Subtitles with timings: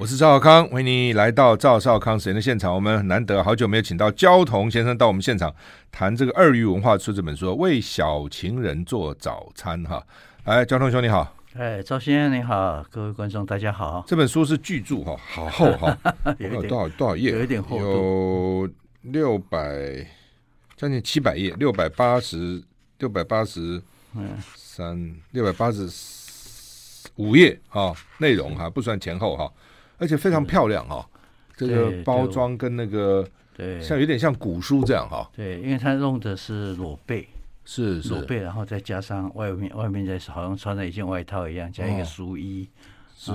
[0.00, 2.72] 我是赵少康，欢迎你来到赵少康时间的现场。
[2.72, 5.52] 我们很难得好久没有请到焦桐先生到我们现场
[5.90, 10.00] 谈这个二语文化出这本书《为小情人做早餐》哈。
[10.44, 14.04] 哎，焦桐兄你好，哎，赵先生你好，各位观众大家好。
[14.06, 15.98] 这本书是巨著哈，好厚哈，
[16.38, 17.32] 有，有多少多少页？
[17.32, 18.70] 有一点厚度，有
[19.02, 20.06] 六百
[20.76, 22.62] 将近七百页，六百八十
[22.98, 23.82] 六百八十
[24.54, 25.88] 三六百八十
[27.16, 29.52] 五页哈，内容哈不算前后哈。
[29.98, 31.06] 而且非常漂亮哈、哦，
[31.56, 35.28] 这个包装跟那个对，像有点像古书这样哈。
[35.36, 37.28] 对，因为它用的是裸背，
[37.64, 42.68] 是裸背，然后再加上外面外面再好像穿了一件外套一样，加一个书衣。
[43.16, 43.32] 是，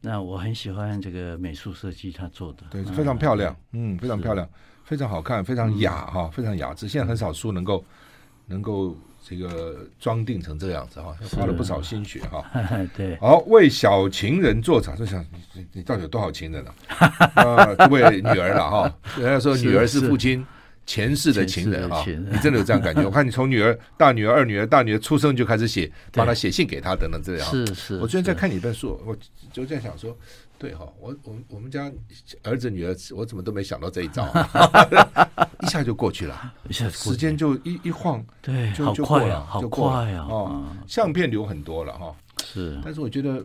[0.00, 2.64] 那我很喜欢这个美术设计，他做的。
[2.70, 4.48] 对，非常漂亮，嗯，非常漂亮，
[4.84, 6.88] 非常好看，非常雅哈，非常雅致。
[6.88, 7.84] 现在很少书能够
[8.46, 8.96] 能够。
[9.24, 12.44] 这个装订成这个样子哈，花了不少心血哈。
[12.96, 16.70] 对，好，为小情人做场，就，想你你到底有多少情人呢？
[17.34, 18.98] 啊， 为女儿了哈。
[19.16, 20.44] 人家说女儿是父亲
[20.84, 23.02] 前世的情人哈，你真的有这样感觉？
[23.06, 27.48] 我看你从女儿、大女儿、二女儿、大女儿出生就开始写，帮她写信给她等等这样。
[27.48, 27.96] 是是。
[27.98, 29.16] 我最近在看你一本书，我
[29.52, 30.16] 就在想说。
[30.62, 31.90] 对哈，我我我们家
[32.44, 34.24] 儿子女儿，我怎么都没想到这一招，
[35.60, 40.24] 一下就过去了，一下时间就一一晃，对，就就过了，好快啊！
[40.30, 43.44] 哦，相片留很多了哈，是，但是我觉得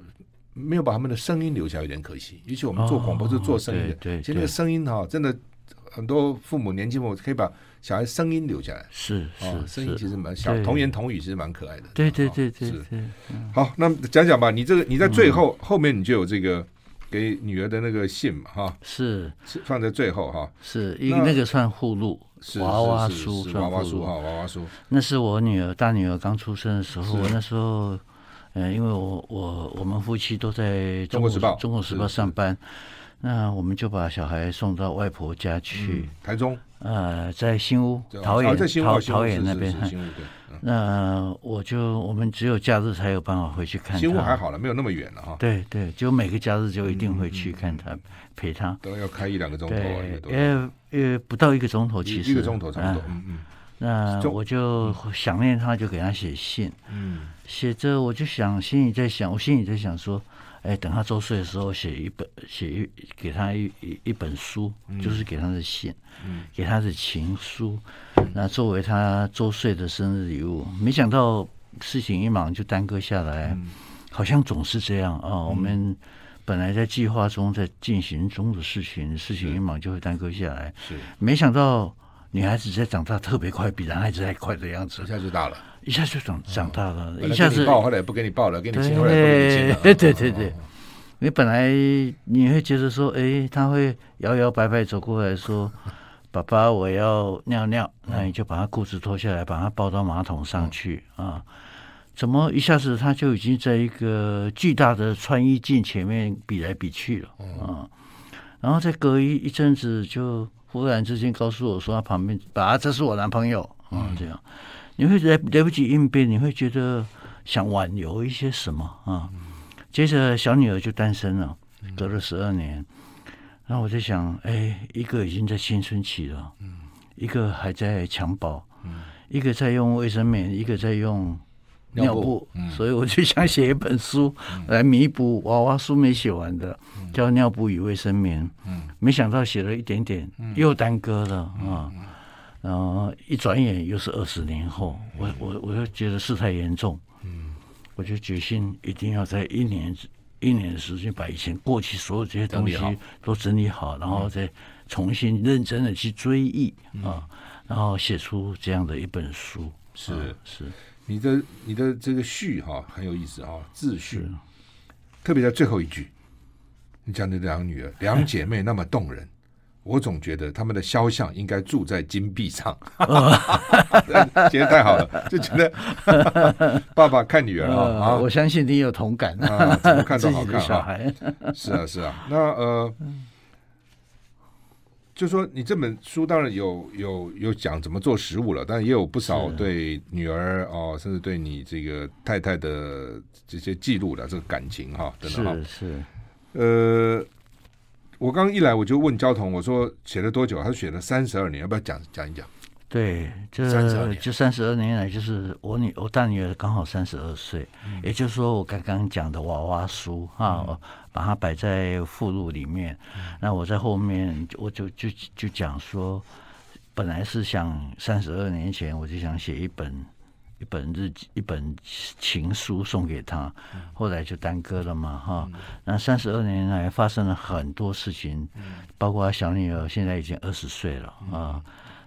[0.53, 2.39] 没有把他们的声音留下，有点可惜。
[2.45, 5.35] 尤其我们做广播是做声音的，对，其实那个声音哈，真的
[5.89, 7.51] 很多父母年轻父母可以把
[7.81, 11.85] 小孩声音留下来，是是，声音其实蛮小，童言童语其实蛮可爱的。
[11.95, 12.85] 对对对对，是。
[13.55, 16.63] 好，那讲讲吧，你这个你在最后后面你就有这个。
[17.09, 19.31] 给女儿的那个信嘛，哈，是。
[19.45, 22.19] 是放在最后哈，是因为那个算附录，
[22.59, 24.65] 娃娃书，娃娃书哈，娃娃书。
[24.89, 27.97] 那是我女儿大女儿刚出生的时候，我那时候，
[28.53, 32.57] 呃，因为我我我们夫妻都在中国时报中国时报上班，
[33.19, 39.75] 那我们就把小孩送到外婆家去，台中，呃，在新屋桃园桃桃园那边。
[40.61, 43.97] 那我就我们只有假日才有办法回去看他。
[43.99, 45.35] 新屋还好了，没有那么远了哈。
[45.37, 47.97] 对对，就每个假日就一定会去看他，
[48.35, 48.75] 陪他。
[48.81, 49.75] 都要开一两个钟头。
[49.75, 53.03] 对，呃呃，不到一个钟头，其实一个钟头差不多。
[53.07, 53.39] 嗯嗯。
[53.79, 56.71] 那我就想念他，就给他写信。
[56.91, 57.27] 嗯。
[57.45, 60.21] 写着，我就想，心里在想，我心里在想说。
[60.67, 65.93] 哎，等他周岁的时候，写一本，写一给他一一一本书，嗯、就是给他的信，
[66.25, 67.79] 嗯、给他的情书，
[68.17, 70.67] 嗯、那作为他周岁的生日礼物。
[70.81, 71.47] 没想到
[71.79, 73.69] 事情一忙就耽搁下来，嗯、
[74.11, 75.47] 好像总是这样啊、哦。
[75.49, 75.95] 我们
[76.43, 80.73] 本来在计划中在进行中的事情，事情一忙就会耽搁下来。
[80.85, 81.95] 是，没想到
[82.31, 85.57] 女孩子在长大特别快，比男孩子还快的样子，一下就大了。
[85.87, 89.75] 一下就长长大了，一下子抱，后来不给你抱了，给你亲，后来不给你亲了。
[89.81, 90.53] 对对对对，
[91.19, 91.69] 你本来
[92.25, 95.71] 你会觉得说，哎，他会摇摇摆摆走过来说
[96.29, 101.41] ：“爸爸，我要尿尿。”那你就把他裤子脱下来，把他抱到马桶上去啊？
[102.13, 107.29] 怎么一下子他就已经在一个巨大的穿衣镜前面比来比去了
[107.65, 107.87] 啊？
[108.59, 114.37] 然后再隔一一阵子，就忽然之间告诉我说，他旁边，爸，这是我男朋友啊，这样。
[114.97, 117.05] 你会来来不及应变，你会觉得
[117.45, 119.29] 想挽留一些什么啊？
[119.91, 121.55] 接着小女儿就诞生了，
[121.95, 122.85] 隔了十二年，
[123.65, 126.51] 然后我在想，哎，一个已经在青春期了，
[127.15, 128.61] 一个还在襁褓，
[129.29, 131.39] 一个在用卫生棉，一个在用
[131.93, 134.35] 尿布，所以我就想写一本书
[134.67, 136.77] 来弥补娃娃书没写完的，
[137.13, 138.43] 叫《尿布与卫生棉》。
[138.99, 141.91] 没想到写了一点点，又耽搁了啊！
[142.61, 147.55] 然后一转眼又是二十年后，我我我就觉得事态严重，嗯，
[147.95, 149.95] 我就决心一定要在一年
[150.39, 152.77] 一年的时间把以前过去所有这些东西
[153.21, 154.49] 都整理好，然后再
[154.87, 156.73] 重新认真的去追忆
[157.03, 157.27] 啊，
[157.67, 159.71] 然后写出这样的一本书。
[159.93, 160.35] 是。
[160.43, 160.65] 是，
[161.05, 164.27] 你的你的这个序哈很有意思啊，自序，
[165.23, 166.09] 特别在最后一句，
[167.03, 169.27] 你讲的两个女儿两姐妹那么动人。
[169.87, 172.77] 我总觉得他们的肖像应该住在金币上，
[174.51, 180.99] 觉得太好了，就觉得 爸爸看女儿啊，我相信你有同感啊， 怎么看都好看啊，
[181.55, 182.93] 是啊是啊，那呃，
[185.15, 196.03] 就说你这本书当然有有有讲怎么做食物了，但也有不少对女儿哦，甚至对你这个太太的这些记录的这个感情哈，等等哈，是是
[196.53, 197.25] 呃。
[198.17, 200.57] 我刚一来我就问焦桐，我说写了多久？
[200.57, 202.45] 他说写了三十二年，要不要讲讲一讲？
[202.89, 203.65] 对，这
[204.15, 210.79] 就三十二年来，就是我女我大女儿刚好三十二岁，嗯、也就是说我刚刚讲的娃娃书啊，嗯、
[211.11, 212.97] 把它摆在附录里面。
[213.17, 216.23] 嗯、那我在后面我就就就讲说，
[216.93, 219.93] 本来是想三十二年前我就想写一本
[220.59, 225.49] 一本日记一本情书送给她，嗯、后来就耽搁了嘛哈。
[225.53, 228.63] 嗯、那三十二年来发生了很多事情，嗯、
[228.97, 231.61] 包括小女儿现在已经二十岁了啊。
[231.63, 231.63] 嗯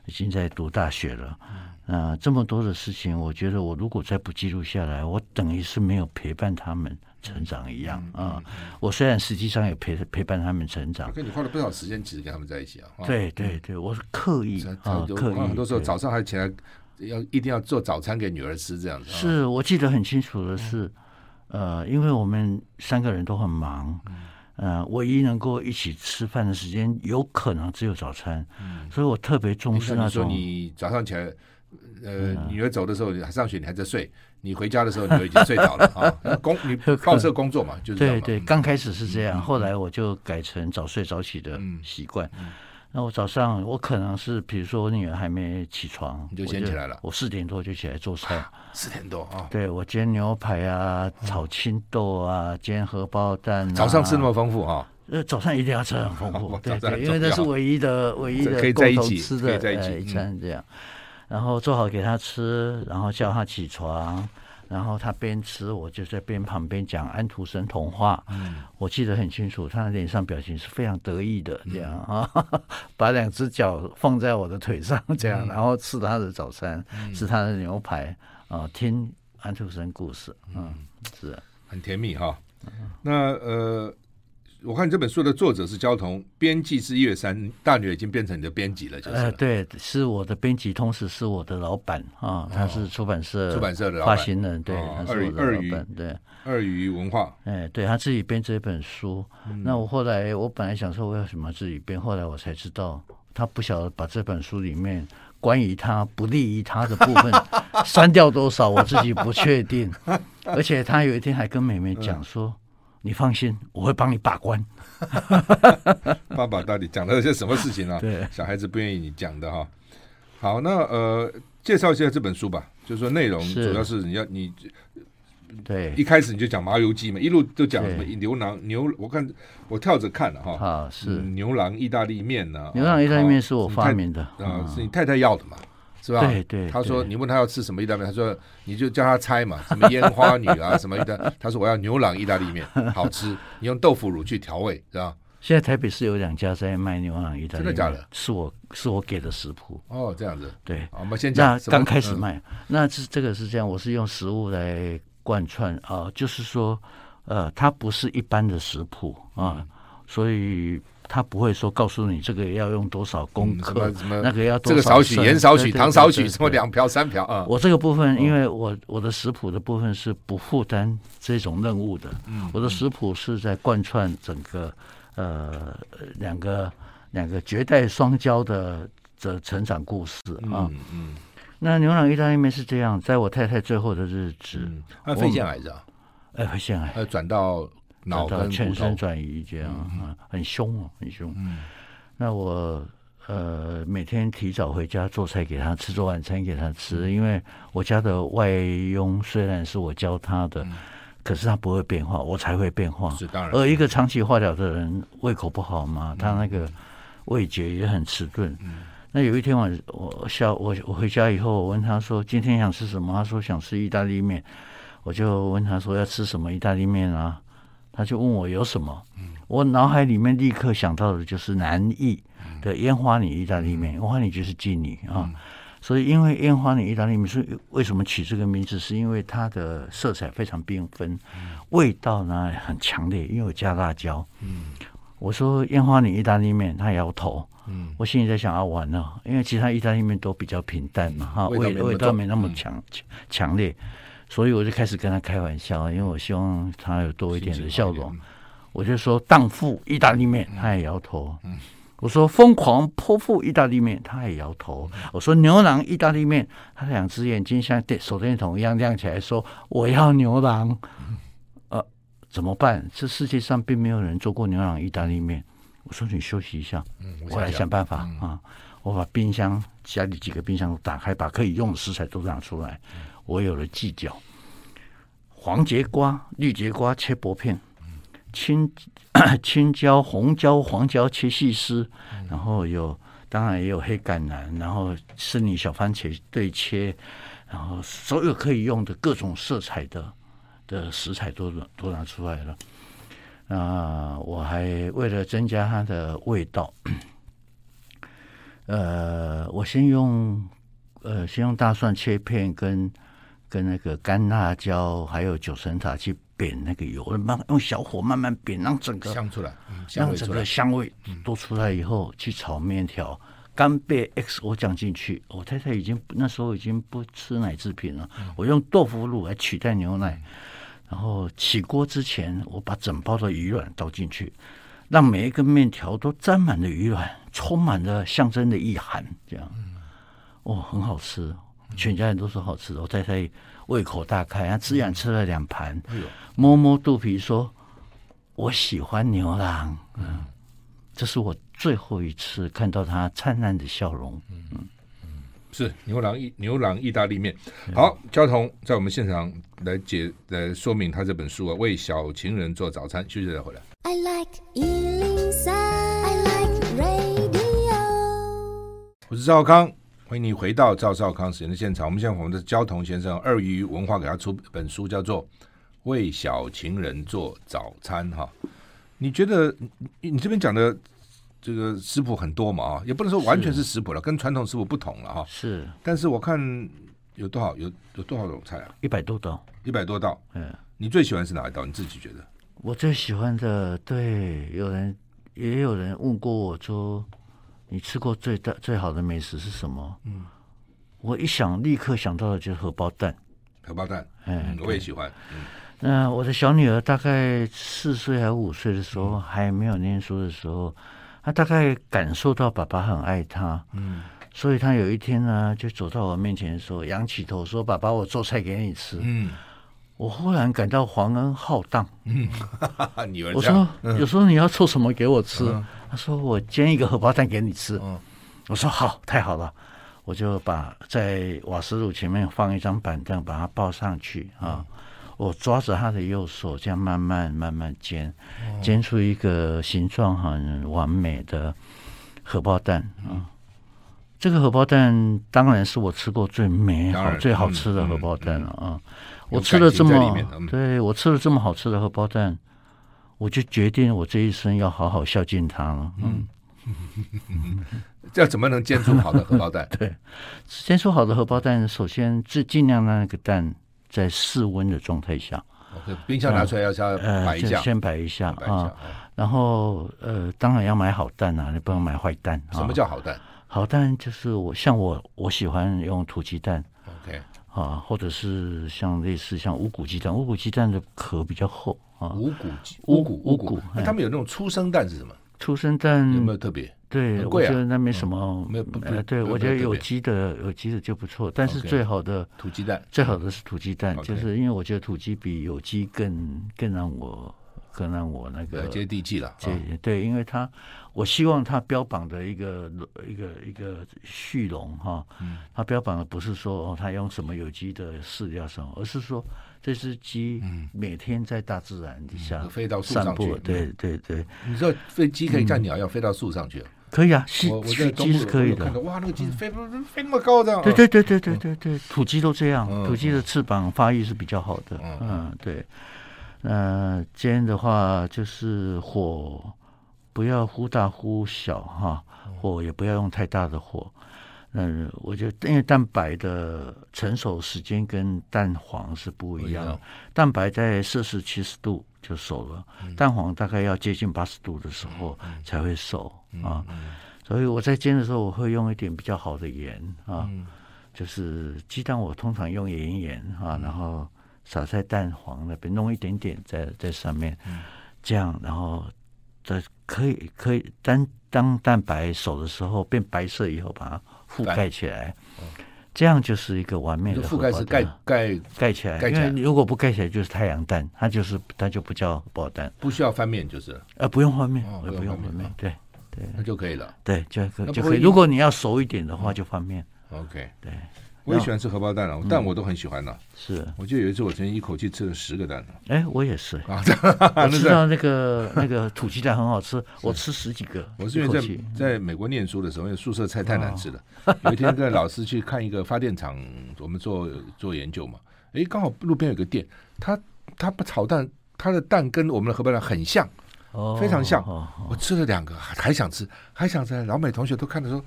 [0.07, 1.39] 已经在读大学了，
[1.87, 8.41] 那、呃、这么多的事情，我觉得我如果再不记录下来，我等于是没有陪伴他们成长一样啊。
[8.41, 12.89] 嗯嗯嗯、我虽然实际上也陪陪伴他们成长，跟你花了不少时间，其实跟他们在一起啊。
[13.07, 15.35] 对对对，我是刻意啊，刻意。
[15.35, 16.51] 很多时候早上还起来
[17.01, 19.11] 要一定要做早餐给女儿吃，这样子。
[19.11, 20.91] 是我记得很清楚的是，
[21.49, 24.01] 嗯、呃，因为我们三个人都很忙。
[24.07, 24.17] 嗯
[24.63, 30.29] 嗯，唯一能够一起吃饭的时间，有可能只有早餐，嗯、所以我特别重视那种。
[30.29, 31.21] 你说你早上起来，
[32.05, 34.07] 呃，嗯、女儿走的时候，你还上学，你还在睡；
[34.43, 36.37] 你回家的时候，你已经睡着了 啊。
[36.43, 38.39] 工，你报社工作嘛，就是对对。
[38.41, 42.27] 刚开始是这样，嗯、后来我就改成早睡早起的习惯。
[42.35, 42.53] 嗯嗯
[42.93, 46.99] 那我早上我可能是，比如说我女儿还没起床，你就先起来了。
[47.03, 48.45] 我四点多就起来做菜。
[48.73, 49.47] 四点多啊？
[49.51, 53.73] 对，我煎牛排啊，炒青豆啊，煎荷包蛋。
[53.75, 54.87] 早上吃那么丰富啊？
[55.09, 60.65] 呃，早上一定要吃很丰富，对对，因为那是唯一的 唯一的共同吃的一餐这样。
[61.29, 64.29] 然后做好给他吃，然后叫他起床。
[64.71, 68.23] 然后他边吃，我就在边旁边讲安徒生童话。
[68.29, 72.63] 嗯，我记得很清楚，他的脸上表情是非常得意的，这样啊，嗯、
[72.97, 80.73] 把两只脚放在我的腿上，这样，嗯、然后吃他的早餐，嗯、吃他的牛排啊，听安徒生故事，嗯，
[81.19, 81.37] 是
[81.67, 82.39] 很甜蜜哈。
[83.03, 83.93] 那呃。
[84.63, 89.17] 我看这本书的作者是焦桐，编辑是叶山，大女儿已经变成你的编辑了，就是。
[89.17, 96.15] 呃，对，是我的编辑，同时是我的老板啊，他是出版社出版社的发行人，对，他是我的老板，对，
[96.45, 99.25] 二鱼文化，哎，对他自己编这本书。
[99.65, 103.03] 那我后来我本来想说为什么自己编，后来我才知道
[103.33, 105.07] 他不晓得把这本书里面
[105.41, 107.33] 关于他不利于他的部分
[107.87, 109.91] 删掉多少，我自己不确定。
[110.45, 112.55] 而且他有一天还跟妹妹讲说。
[113.03, 114.65] 你放心，我会帮你把关。
[116.29, 117.99] 爸爸到底讲了些什么事情啊？
[118.01, 119.67] 对，小孩子不愿意你讲的哈。
[120.39, 121.33] 好，那呃，
[121.63, 122.69] 介绍一下这本书吧。
[122.85, 124.53] 就是说内容主要是你要你
[125.65, 128.93] 对一开始你就讲麻油鸡嘛，一路都讲什么牛郎牛。
[128.99, 129.27] 我看
[129.69, 130.53] 我跳着看了哈。
[130.67, 132.71] 啊，是牛郎意大利面呢。
[132.75, 135.57] 牛郎意大利面是我发明的啊，是你太太要的嘛。
[136.03, 136.21] 是吧？
[136.21, 145.15] 对对，他说你问他要吃什么意大利面，他说你就叫他猜嘛， 什么烟花女啊， 什么意大，他说我要牛郎意大利面， 好吃，你用豆腐乳去调味，是吧？
[145.41, 148.07] 现在台北市有两家在卖牛郎意大利面，真的假的？
[148.13, 149.81] 是我是我给的食谱。
[149.89, 150.53] 哦，这样子。
[150.65, 151.59] 对，我们先讲。
[151.67, 156.79] 那刚开始卖，那是这个是这样，我是用食物来贯穿啊，就是说，
[157.25, 159.65] 呃，它不是一般的食谱啊，
[160.07, 160.81] 所以。
[161.13, 163.93] 他不会说告诉你这个要用多少公克，
[164.23, 167.45] 那个要多少，这个少许盐少许糖少许，什么两瓢三瓢啊？
[167.49, 172.09] 我这个部分，因为我我的食谱的部分是不负担这种任务的。
[172.29, 174.73] 嗯我的食谱是在贯穿整个
[175.17, 175.77] 呃
[176.21, 176.73] 两个
[177.11, 178.89] 两个绝代双骄的
[179.21, 180.21] 的成长故事
[180.53, 180.71] 啊。
[180.93, 181.17] 嗯，
[181.59, 184.61] 那牛郎意大利面是这样，在我太太最后的日子，
[185.05, 185.85] 他肺腺癌是吧？
[186.35, 187.69] 哎，肺腺癌，呃，转到。
[188.05, 189.71] 脑到全身转移这样
[190.01, 191.35] 啊，很凶哦，很凶。
[192.17, 192.85] 那我
[193.27, 197.13] 呃每天提早回家做菜给他吃，做晚餐给他吃。
[197.13, 197.41] 因为
[197.73, 200.67] 我家的外佣虽然是我教他的，
[201.23, 203.11] 可是他不会变化，我才会变化。
[203.17, 203.53] 是当然。
[203.53, 206.69] 而一个长期化疗的人胃口不好嘛，他那个
[207.27, 208.57] 味觉也很迟钝。
[209.13, 213.13] 那有一天晚我下我我回家以后，我问他说今天想吃什么？
[213.13, 214.43] 他说想吃意大利面。
[215.03, 217.41] 我就问他说要吃什么意大利面啊？
[218.01, 219.03] 他就问我有什么，
[219.47, 222.19] 我脑海里面立刻想到的就是南艺
[222.63, 225.31] 的烟花女意大利面，烟花女就是妓女啊，
[225.83, 228.79] 所以因为烟花女意大利面是为什么取这个名字？
[228.79, 231.19] 是因为它的色彩非常缤纷，
[231.69, 234.27] 味道呢很强烈，因为我加辣椒。
[235.19, 237.47] 我说烟花女意大利面，他摇头。
[237.99, 242.83] 我心里在想啊，完了，因为其他意大利面都比较平淡嘛，哈，味味道没那么强
[243.29, 243.77] 强烈。
[244.31, 248.17] 所以我就开始跟他开玩笑，因为我希望他有多一点的笑容。
[248.73, 251.37] 我就说荡妇意大利面，他也摇头。
[251.97, 254.89] 我说疯狂泼妇意大利面，他也摇头。
[255.13, 256.47] 我说牛郎意大利面，
[256.77, 260.79] 他两只眼睛像电手电筒一样亮起来，说我要牛郎。
[261.71, 261.85] 呃，
[262.31, 262.89] 怎么办？
[262.95, 265.43] 这世界上并没有人做过牛郎意大利面。
[265.83, 266.85] 我说你休息一下，
[267.29, 268.39] 我来想办法啊。
[268.83, 272.81] 我把冰箱家里几个冰箱都打开，把可以用的食材都拿出来。
[273.31, 274.21] 我有了计较，
[275.29, 277.61] 黄节瓜、绿节瓜切薄片，
[278.33, 278.69] 青
[279.41, 281.89] 青椒、红椒、黄椒切细丝，
[282.29, 286.93] 然后有当然也有黑橄榄，然后是你小番茄对切，
[287.49, 290.13] 然后所有可以用的各种色彩的
[290.67, 292.57] 的食材都都拿出来了。
[293.47, 296.75] 啊，我还为了增加它的味道。
[298.67, 300.45] 呃，我先用
[301.03, 302.91] 呃，先用大蒜切片跟
[303.51, 310.91] 跟那个干辣椒，还有九层塔去煸那个油，慢用小火慢慢煸，让整个香出来，嗯、让整个香味
[311.23, 313.21] 都出来以后，嗯、去炒面条。
[313.55, 320.23] 干贝 XO 酱进去，我太太已经那时候已经不吃奶制品了，嗯、我用豆腐乳来取代牛奶，嗯、
[320.91, 324.33] 然后起锅之前，我把整包的鱼卵倒进去。
[324.89, 329.49] 让每一个面条都沾满了鱼卵，充满了象征的意涵，这样，
[330.43, 331.33] 哦，很好吃，
[331.81, 332.79] 全家人都说好吃。
[332.79, 333.27] 我太太
[333.69, 335.81] 胃口大开，他自然吃了两盘，
[336.37, 337.51] 摸摸肚皮说
[338.37, 340.23] ：“我喜欢牛郎。”嗯，
[340.95, 344.21] 这是我最后一次看到他灿烂的笑容。
[344.31, 344.69] 嗯。
[345.53, 347.35] 是牛郎意牛郎意大利面，
[347.75, 349.33] 好，焦桐在我们现场
[349.65, 353.61] 来解来说明他这本书啊，为小情人做早餐，休息再回来。
[353.83, 357.41] I like 103, I like radio。
[359.09, 359.73] 我是赵康，
[360.11, 361.87] 欢迎你回到赵少康时间的现场。
[361.87, 365.23] 我们现在我们的焦桐先生，二鱼文化给他出本书，叫做
[365.85, 368.29] 《为小情人做早餐》哈。
[368.99, 369.55] 你觉得
[370.01, 370.77] 你，你这边讲的？
[371.41, 375.25] 这个食谱很多嘛啊，也不能说完全是食谱了，跟传统食谱不同了哈。
[375.29, 376.69] 是，但是我看
[377.15, 378.75] 有多少有有多少种菜啊？
[378.81, 380.21] 一百多道，一百多道。
[380.35, 381.65] 嗯，你最喜欢是哪一道？
[381.65, 382.27] 你自己觉得？
[382.63, 384.95] 我最喜欢的，对，有人
[385.35, 387.07] 也有人问过我说，
[387.71, 389.97] 你吃过最大最好的美食是什么？
[390.05, 390.27] 嗯，
[391.01, 393.15] 我一想，立刻想到的就是荷包蛋。
[393.63, 395.11] 荷包蛋，嗯，我也喜欢。
[395.33, 395.45] 嗯，
[395.79, 400.75] 那我的小女儿大概四岁还是五岁的时候，还没有念书的时候。
[401.23, 409.31] 她大概感受到爸爸很爱她，嗯，所以她有一天呢，就走到我面前说，仰起头说：“爸爸，我做菜给你吃。”嗯，
[410.01, 411.87] 我忽然感到皇恩浩荡。
[412.05, 412.27] 嗯，
[413.13, 413.69] 女儿，我说
[414.01, 415.55] ：“有时候你要做什么给我吃？”
[415.91, 417.99] 他说：“我煎一个荷包蛋给你吃。”嗯
[418.49, 419.53] 我说：“好，太好了。”
[420.07, 424.65] 我就把在瓦斯炉前面放一张板凳，把它抱上去啊。
[425.19, 428.09] 我抓着他的右手，这样慢慢慢慢煎，
[428.41, 431.55] 哦、煎出一个形状很完美的
[432.23, 433.05] 荷包蛋啊！
[433.11, 433.27] 嗯、
[434.19, 438.81] 这个荷包蛋当然是我吃过最美好、最好吃的荷包蛋了啊！
[439.31, 442.37] 我吃了这么，嗯、对我吃了这么好吃的荷包蛋，
[443.19, 445.93] 我就决定我这一生要好好孝敬他了。
[446.03, 446.27] 嗯，
[448.13, 449.69] 这怎么能煎出好的荷包蛋？
[449.79, 449.95] 对，
[450.47, 453.55] 煎出好的荷包蛋，首先是尽量让那个蛋。
[453.93, 455.43] 在室温的状态下，
[456.07, 456.87] 冰箱拿出来要先
[457.27, 458.73] 摆一下，先摆一下啊。
[459.17, 462.41] 然后呃，当然要买好蛋啊，你不能买坏蛋。
[462.53, 463.21] 什么叫好蛋？
[463.49, 466.65] 好蛋就是我像我我喜欢用土鸡蛋
[467.53, 472.15] 啊，或者是像类似像五谷鸡蛋，五谷鸡蛋的壳比较厚啊。
[472.15, 475.15] 五谷鸡五谷五谷，那他们有那种出生蛋是什么？
[475.39, 476.71] 出生蛋有没有特别？
[476.89, 487.33] 对，我觉得那没什么，没有，不，对我觉得有机的有机的就不错，但是最好的土鸡蛋，最好的是土鸡蛋，就是因为我觉得土鸡比有机更更让我
[487.81, 489.35] 更让我那个接地气了。
[489.41, 490.47] 对对，因为他
[490.93, 492.71] 我希望他标榜的一个
[493.09, 495.07] 一个一个蓄龙哈，
[495.55, 499.25] 他标榜的不是说哦他用什么有机的饲料什么，而是说。
[499.63, 504.25] 这只鸡每天在大自然底下飞到树上去，对对对。
[504.49, 506.65] 你知道飞鸡可以像鸟一样飞到树上去？
[506.91, 508.81] 可以啊，我我在鸡是可以的。
[508.81, 510.63] 哇，那个鸡飞飞那么高这样？
[510.63, 514.81] 对对对对对对对，土鸡都这样，土鸡的翅膀发育是比较好的。
[515.03, 515.63] 嗯，对。
[516.43, 519.43] 呃，煎的话就是火
[520.13, 522.03] 不要忽大忽小哈，
[522.41, 523.91] 火也不要用太大的火。
[524.53, 529.79] 嗯，我觉得因为蛋白的成熟时间跟蛋黄是不一样，
[530.13, 532.65] 蛋白在摄氏七十度就熟了，
[532.97, 536.65] 蛋黄大概要接近八十度的时候才会熟啊。
[537.25, 540.29] 所以我在煎的时候，我会用一点比较好的盐啊，
[540.93, 544.09] 就是鸡蛋我通常用盐盐啊，然后
[544.51, 547.39] 撒在蛋黄那边，弄一点点在在上面，
[548.03, 548.85] 这样，然后
[549.45, 554.03] 这可以可以当当蛋白熟的时候变白色以后，把它。
[554.31, 555.13] 覆盖起来，
[555.93, 557.21] 这样就是一个完美的。
[557.21, 562.73] 覆盖是盖盖盖起来，因为如果不盖起来就是太阳蛋，它就是它就不叫荷包蛋。
[562.79, 563.81] 不需要翻面就是。
[563.97, 565.53] 呃，不用翻面，不用翻面。
[565.57, 565.75] 对
[566.13, 566.29] 对。
[566.37, 566.95] 那就可以了。
[567.03, 568.01] 对，就就可以。
[568.01, 569.85] 如果你要熟一点的话，就翻面。
[570.11, 570.73] OK，对，
[571.25, 573.17] 我也喜欢吃荷包蛋了，嗯蛋我都很喜欢的。
[573.37, 573.67] 是。
[573.77, 575.75] 我记得有一次我曾经一口气吃了十个蛋呢。
[575.89, 576.83] 哎，我也是啊，
[577.37, 580.87] 我知道那个那个土鸡蛋很好吃，我吃十几个。
[580.97, 584.03] 我是因为在在美国念书的时候，因为宿舍菜太难吃了。
[584.45, 586.37] 有一天跟老师去看一个发电厂，
[586.79, 588.19] 我们做做研究嘛。
[588.53, 589.67] 哎，刚好路边有个店，
[589.99, 590.19] 他
[590.57, 593.29] 他不炒蛋，他的蛋跟我们的荷包蛋很像。
[593.73, 594.45] 哦，非常像，
[594.89, 597.05] 我吃了两个，还想吃，还想吃。
[597.05, 598.05] 老美同学都看着说，是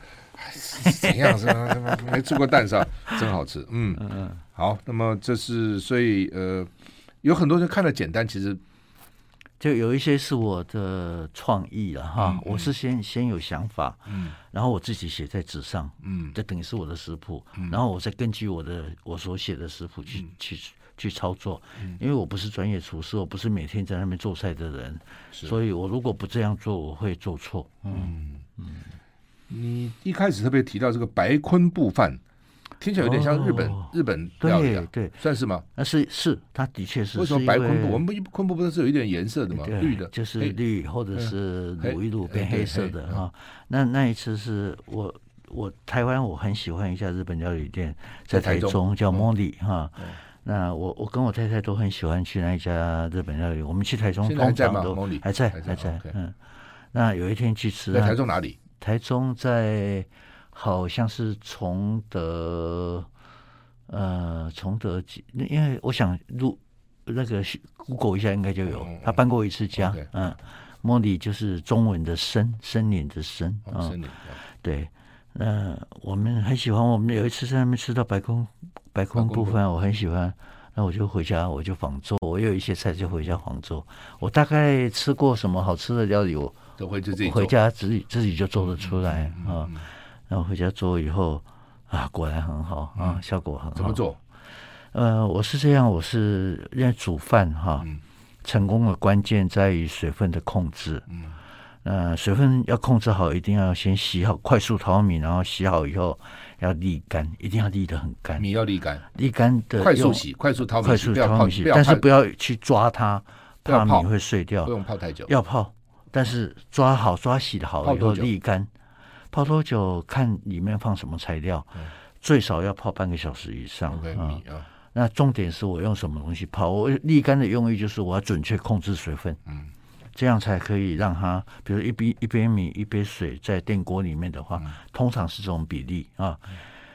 [1.00, 1.98] 怎样是吧？
[2.12, 2.88] 没吃过蛋是吧？
[3.20, 4.78] 真好吃，嗯嗯，好。
[4.86, 6.66] 那么这是所以呃，
[7.22, 8.58] 有很多人看了简单，其实
[9.60, 12.40] 就有一些是我的创意了哈。
[12.44, 20.60] 我是先先有想法，嗯，然后我自己写在纸上，嗯，这等于是我的食谱，嗯、然后我再根据我的我所写的食谱去、嗯、去。
[20.96, 21.60] 去操作，
[22.00, 24.96] 因为我不是专业厨师，我不是每天在那边做菜的人，
[25.32, 27.68] 所以我如果不这样做，我会做错。
[27.84, 28.76] 嗯嗯，
[29.54, 32.18] 你一开始特别提到这个白昆布饭，
[32.80, 35.64] 听起来有点像日本、哦、日本料理、啊，对，对算是吗？
[35.76, 37.20] 那是是，它的确是。
[37.20, 37.94] 为什么白昆布？
[37.94, 39.64] 我们昆布不是有一点颜色的吗？
[39.68, 43.32] 绿的，就是绿，或者是卤一卤变黑色的哈。
[43.68, 45.14] 那那一次是我
[45.50, 47.96] 我台湾我很喜欢一家日本料理店，
[48.26, 49.90] 在台中叫莫里哈。
[50.46, 53.62] 那我我跟我太太都很喜欢去那一家日本料理。
[53.62, 56.34] 我们去台中通常都还在还在嗯。
[56.92, 58.58] 那有一天去吃，在台中哪里？
[58.84, 60.06] 台中在
[60.50, 63.02] 好像是崇德，
[63.88, 65.24] 呃，崇德几？
[65.32, 66.60] 因为我想录
[67.06, 67.42] 那个
[67.78, 68.86] Google 一下，应该就有。
[69.02, 70.36] 他搬过一次家，嗯，
[70.82, 74.10] 莫里就是中文的森森林的森啊，森林
[74.62, 74.90] 对。
[75.32, 78.46] 那我们很喜欢，我们有一次在那边吃到白空。
[78.92, 80.32] 白空部分我很喜欢，
[80.74, 83.88] 那我就回家我就仿做，我有一些菜就回家仿做。
[84.20, 89.68] 我大概吃过什么好吃的料理，我都会自己回家自己自己就做得出来啊。
[90.28, 91.42] 然后回家做以后
[91.90, 93.76] 啊，果然很好啊，效果很好。
[93.76, 94.18] 怎么做？
[94.92, 97.84] 呃，我是这样，我是因为煮饭哈，
[98.44, 101.02] 成功的关键在于水分的控制。
[101.10, 101.24] 嗯，
[101.84, 106.20] 呃，水分要控制好，一定要先洗好，快速淘米，然后洗好以后。
[106.60, 108.40] 要沥干，一定要沥得很干。
[108.40, 113.22] 米要沥干，沥干的快速洗，快速淘米，快速淘米，但是不要去抓它，
[113.66, 114.64] 怕米会碎掉。
[114.64, 115.74] 不用泡太久，要泡，
[116.14, 118.66] 但是抓好抓洗的好以后沥干。
[119.32, 120.00] 泡多久？
[120.04, 121.66] 看里面放什么材料，
[122.22, 124.40] 最少要泡半个小时以上啊。
[124.94, 126.70] 那重点是我用什么东西泡？
[126.70, 129.36] 我沥干的用意就是我要准确控制水分。
[129.48, 129.70] 嗯。
[130.16, 136.40] 这样才可以让它，比如一杯一杯米一杯水在电锅里面的话，嗯、通常是这种比例啊。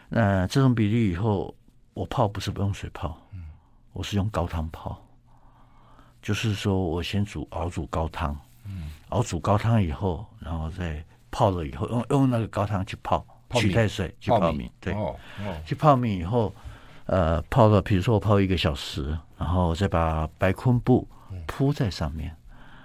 [0.09, 1.52] 那这种比例以后，
[1.94, 3.46] 我泡不是不用水泡，嗯、
[3.92, 5.04] 我是用高汤泡，
[6.22, 16.55] 就是说我先煮熬煮高汤，嗯、熬煮高汤以后，然后再泡了以后，用用那个高汤去泡，泡取代水去泡米，对，哦哦、去泡米以后，
[17.07, 21.07] 呃，泡了，比如说我泡一个小时，然后再把白昆布
[21.47, 22.35] 铺在上面。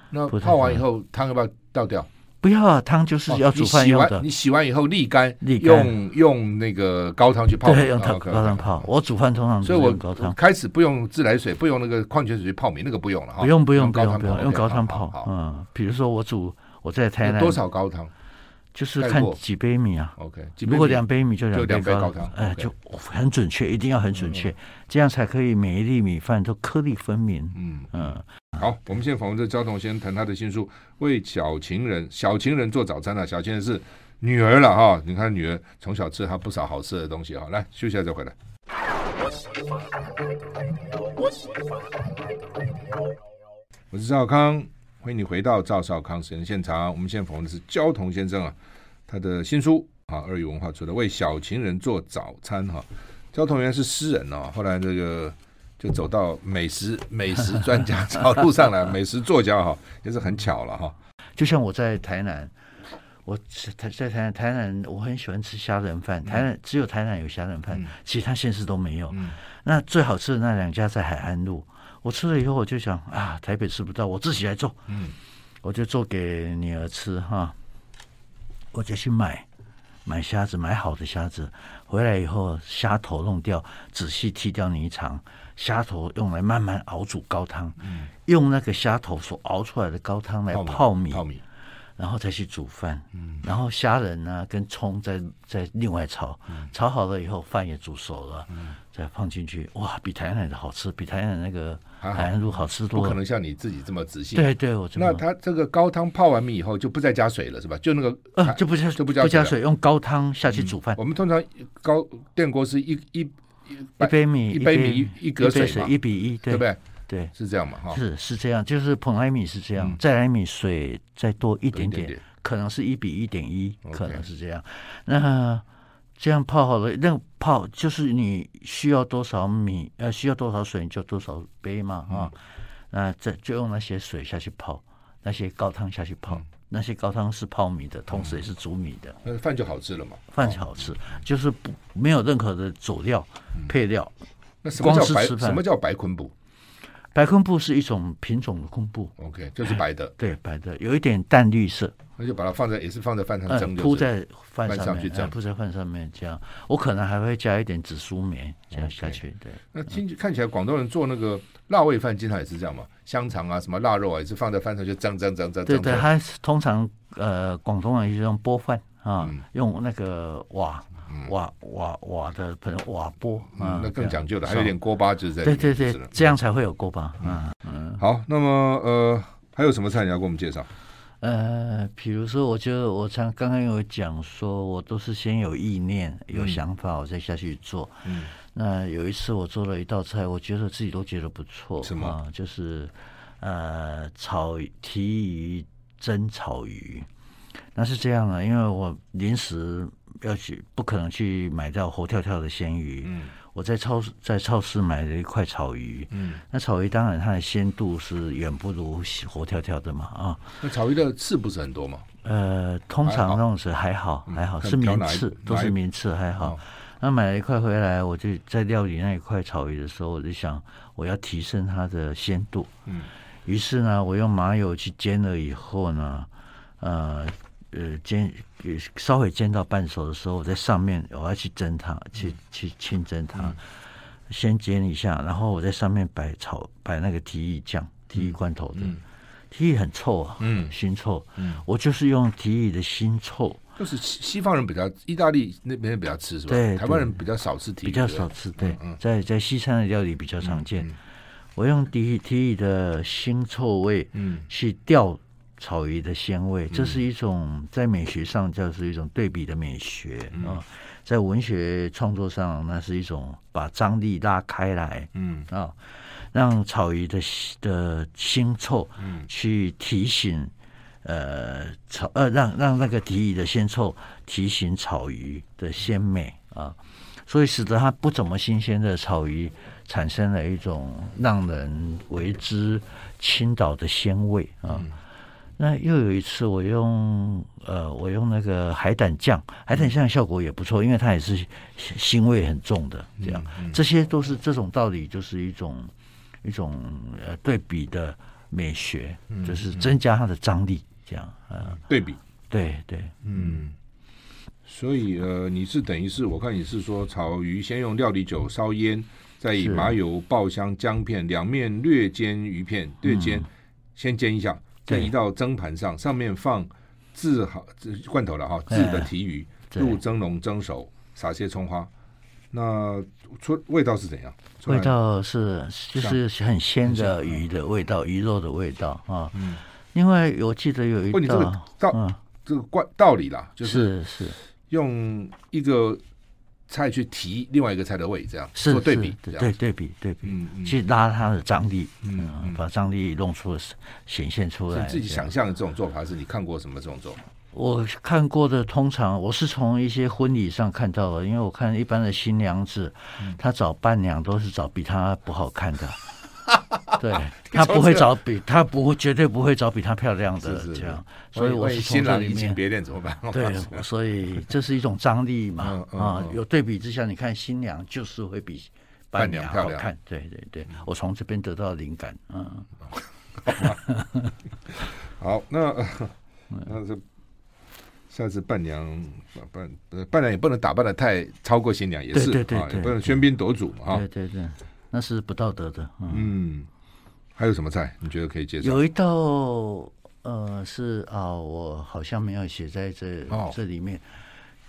[0.10, 2.06] 那泡完以后，汤要不要倒掉？
[2.44, 4.20] 不要啊，汤就是要煮饭用的。
[4.22, 7.74] 你洗完以后沥干，沥干用用那个高汤去泡。
[7.74, 8.84] 对，用高汤泡。
[8.86, 13.40] 我煮饭通常所以我高汤开始不用自来水，不用那个矿泉水去泡米，那个不用了哈。
[13.40, 15.26] 不用不用不用不用，用高汤泡。
[15.26, 18.06] 嗯，比如说我煮我在台南多少高汤？
[18.74, 24.54] 就是看几杯米啊，OK，如果两杯米就两杯高汤，哎，就很准确，一定要很准确，
[24.90, 27.48] 这样才可以每一粒米饭都颗粒分明。
[27.56, 28.24] 嗯嗯，
[28.60, 30.66] 好，我们现在访问这焦桐先谈他的新书
[30.98, 33.80] 《为小情人小情人做早餐》啊，小情人是
[34.20, 38.34] 女儿了哈，你看女儿从小吃她不少好吃的东西哈，来休息一下再回来。
[43.92, 44.66] 我是赵康。
[45.04, 46.90] 欢迎你回到赵少康时间现场。
[46.90, 48.56] 我们现在访问的是焦桐先生啊，
[49.06, 52.82] 他的新书啊，二语文化出的《为小情人做早餐》哈。
[53.34, 55.34] 焦桐原来是诗人哦，后来这个
[55.78, 60.96] 就走到美食 美食专家道路上来，美食作家哈，也是很巧了哈。
[61.36, 62.50] 就像我在台南，
[63.26, 63.38] 我
[63.76, 69.14] 在在台南台南，我很喜欢吃虾仁饭，台南只有台南有虾仁饭，其他县市都没有。
[69.66, 71.68] 那最好吃的那两家在海安路。
[72.04, 74.76] 我吃了以后，我就想啊，台北吃不到，我自己来做。
[74.86, 75.10] 嗯，
[75.62, 77.52] 我就做给女儿吃哈。
[78.74, 79.46] 我就去买
[80.04, 81.50] 买虾子，买好的虾子，
[81.86, 85.20] 回来以后虾头弄掉，仔细剔掉泥肠，
[85.56, 87.72] 虾头用来慢慢熬煮高汤。
[87.80, 91.12] 嗯，用那个虾头所熬出来的高汤来泡米。
[91.12, 91.42] 泡米。
[91.96, 103.04] 然后再去煮饭，嗯，然后虾仁呢跟葱再再另外炒，嗯，炒好了以后饭也煮熟了，嗯，再放进去，哇，比台南的好吃，比台南那个海南猪好吃多了。
[103.04, 104.36] 不可能像你自己这么仔细。
[104.36, 107.78] 对对，我那他这个高汤泡完米以后就不再加水了是吧？
[107.78, 110.96] 就那个呃就不加就不加不加水，用高汤下去煮饭。
[110.98, 111.42] 我们通常
[111.82, 113.22] 高电锅是一一
[113.70, 116.76] 一杯米一杯米一格水嘛，一比一，对不对？
[117.14, 117.78] 对，是这样嘛？
[117.78, 124.64] 哈，是是这样，就是捧来米是这样，再来米水再多一点点，可能是一比一点一，可能是这样。
[125.06, 125.62] 那
[126.18, 132.32] 这样泡好了，那泡就是你需要多少米，呃，需要多少水，你就多少杯嘛，啊，
[132.90, 134.84] 那这就用那些水下去泡，
[135.22, 140.18] 那些高汤下去泡，那些高汤是泡米的，同时也是煮米的，那饭就好吃了嘛？
[140.30, 140.92] 饭就好吃，
[141.24, 143.24] 就是不没有任何的佐料
[143.70, 144.12] 配料。
[144.64, 145.28] 那什么叫白？
[145.28, 146.32] 什么叫白昆布？
[147.14, 151.94] 白昆布是一种品种的昆布，OK，就是白的，对，白的，有一点淡绿色。
[152.16, 156.40] 那就把它放在，也是放在饭上蒸，铺在饭上面，铺在饭上面这样。
[156.68, 159.36] 我可能还会加一点紫苏棉这样下去。
[159.40, 165.66] 对，那听看起来广东人做那个辣味饭经常也是这样嘛，香肠啊，什么腊肉啊，也是放在饭上就蒸蒸蒸蒸。
[165.66, 170.84] 对对，它通常呃广东人是用煲饭啊，用那个瓦。
[171.30, 175.44] 瓦瓦瓦的盆瓦钵啊，那更讲究的，还有点锅巴就是在。
[175.44, 177.14] 对对对，这样才会有锅巴。
[177.24, 177.98] 嗯嗯。
[178.00, 178.48] 好，那么
[178.84, 179.24] 呃，
[179.56, 180.66] 还有什么菜你要给我们介绍？
[181.22, 187.90] 呃，比如说，我就我常刚刚有讲说，我都是先有意念、有想法，我再下去做。
[188.06, 188.24] 嗯。
[188.54, 191.82] 那有一次我做了一道菜，我觉得自己都觉得不错。
[191.84, 192.28] 什么？
[192.34, 192.90] 就是
[193.40, 195.66] 呃，炒提鱼
[196.00, 197.02] 蒸草鱼。
[197.74, 199.88] 那是这样的，因为我临时。
[200.22, 203.04] 要去不可能去买到活跳跳的鲜鱼。
[203.06, 203.24] 嗯，
[203.54, 206.08] 我在超市在超市买了一块草鱼。
[206.12, 210.40] 嗯，那草鱼当然它的鲜度是远不如活跳跳的嘛啊。
[210.62, 212.00] 那草鱼的刺不是很多吗？
[212.24, 216.58] 呃，通常那种是还好还好，是名刺都是名刺还好。
[217.00, 220.62] 那买了一块回来，我就在料理那一块草鱼的时候，我就想
[220.96, 222.66] 我要提升它的鲜度。
[222.86, 223.02] 嗯，
[223.46, 226.26] 于是呢，我用麻油去煎了以后呢，
[226.80, 227.28] 呃。
[227.76, 228.36] 呃，煎给
[228.96, 233.56] 稍微煎到半熟的时候，我在上面我要去蒸它，去去清蒸它，嗯、
[234.30, 238.98] 先煎一下，然后我在上面摆炒摆那个提议酱，提议罐头的，嗯、
[239.50, 246.56] 提议很臭啊，嗯，腥臭，嗯，我就是用提议的腥臭，就是西方人比较，意大利那边比较吃是吧？
[246.56, 250.86] 对，台湾人比较少吃提鱼，比较少吃，对，嗯、在在西餐的料理比较常见。
[250.88, 250.96] 嗯嗯、
[251.56, 255.20] 我用提提鱼的腥臭味，嗯，去调。
[255.58, 260.64] 草鱼的鲜味，这是一种在美学上叫是一种对比的美学啊，嗯、
[261.04, 265.46] 在文学创作上，那是一种把张力拉开来，嗯。
[265.50, 265.72] 啊，
[266.34, 267.20] 让草鱼的
[267.62, 270.50] 的腥臭，嗯，去提醒
[271.04, 276.76] 呃草呃让让那个提鱼的鲜臭提醒草鱼的鲜美啊，
[277.26, 279.50] 所以使得它不怎么新鲜的草鱼
[279.88, 282.82] 产生了一种让人为之
[283.20, 284.82] 倾倒的鲜味啊。
[284.82, 284.92] 嗯
[285.56, 291.46] 那又有一次，我用呃，我用那个海胆酱，海胆酱效果也不错，因为它也是
[291.78, 293.06] 腥味很重的。
[293.24, 295.78] 这样，这些都是这种道理，就是一种
[296.44, 296.84] 一种
[297.26, 298.18] 呃对比的
[298.50, 300.82] 美学，嗯、就是增加它的张力。
[301.06, 302.16] 这样啊，呃、对比，
[302.50, 303.72] 对对，嗯。
[304.66, 309.04] 所以呃，你是等于是我看你是说，草鱼先用料理酒烧腌，
[309.38, 313.46] 再以麻油爆香姜片，两面略煎鱼片，略煎，嗯、
[313.94, 314.58] 先煎一下。
[314.86, 316.68] 再移到蒸盘上，上面放
[317.14, 317.66] 制好
[318.08, 321.88] 罐头了哈，制的提鱼入蒸笼蒸熟，撒些葱花。
[322.52, 323.04] 那
[323.42, 324.34] 出味道是怎样？
[324.68, 329.30] 味道是就是很鲜的鱼的味道，鱼肉的味道啊。
[329.34, 329.56] 嗯。
[329.94, 334.28] 另外，我记得有一道道这个关道理啦，就是是
[334.70, 335.98] 用一个。
[336.74, 343.56] 菜去提另外一个菜的味，这样是做对比，对对比对比，去拉它的张力，嗯，把张力弄出
[344.08, 344.84] 显现出来。
[344.88, 347.22] 自己想象的这种做法，是你看过什么这种做法？
[347.52, 352.92] 我看过的，通常我是从一些婚礼上看到的，因为我看一般的新娘子，
[353.38, 355.88] 她找伴娘都是找比她不好看的。
[357.04, 357.12] 对，
[357.52, 362.56] 他不会找比他不会绝对不会找比他漂亮的这样，所以我是从这里面。
[362.56, 363.18] 别恋怎么办？
[363.34, 366.24] 对， 所以这是一种张力嘛啊！
[366.34, 368.64] 有对比之下，你看新娘就是会比
[369.10, 369.98] 伴娘好看。
[370.06, 372.18] 对对对，我从这边得到灵感。
[372.30, 372.66] 嗯，
[375.20, 375.76] 好，那
[376.48, 376.98] 那这
[378.08, 378.88] 下次伴娘
[379.52, 379.70] 伴
[380.10, 383.98] 伴娘也不能打扮的太超过新娘，也是啊，也不能喧宾夺主嘛。
[383.98, 384.48] 对对对。
[384.96, 385.90] 那是不道德的。
[386.00, 386.64] 嗯，
[387.34, 388.70] 还有什么菜你觉得可以介绍？
[388.70, 389.90] 有一道
[390.22, 394.00] 呃，是啊，我好像没有写在这、哦、这里面。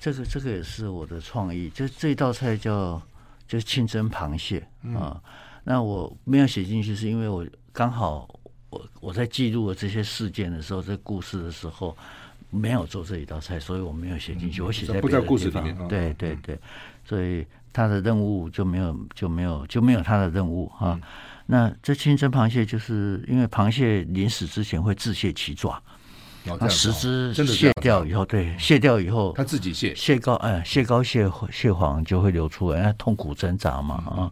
[0.00, 3.00] 这个这个也是我的创意，就这道菜叫
[3.48, 5.18] 就是清蒸螃蟹啊。
[5.62, 8.29] 那我没有写进去，是因为我刚好
[8.68, 11.96] 我我在记录了这些事件的时候，这故事的时候
[12.55, 14.62] 没有做这一道菜，所以我没有写进去。
[14.62, 15.88] 嗯、我写在别的地方，不在故事里面。
[15.88, 16.59] 对对对，
[17.05, 20.93] 所以他的任务就没有就没有就没有他的任务啊。
[20.95, 21.03] 嗯、
[21.47, 25.83] 那这清蒸螃蟹就是因为螃蟹临死之前会自卸其爪。
[26.61, 34.31] 那十只卸掉以后，对，卸掉以后，他自己卸，蟹膏，哎，蟹膏蟹蟹黄就会流出来，痛苦挣扎嘛啊。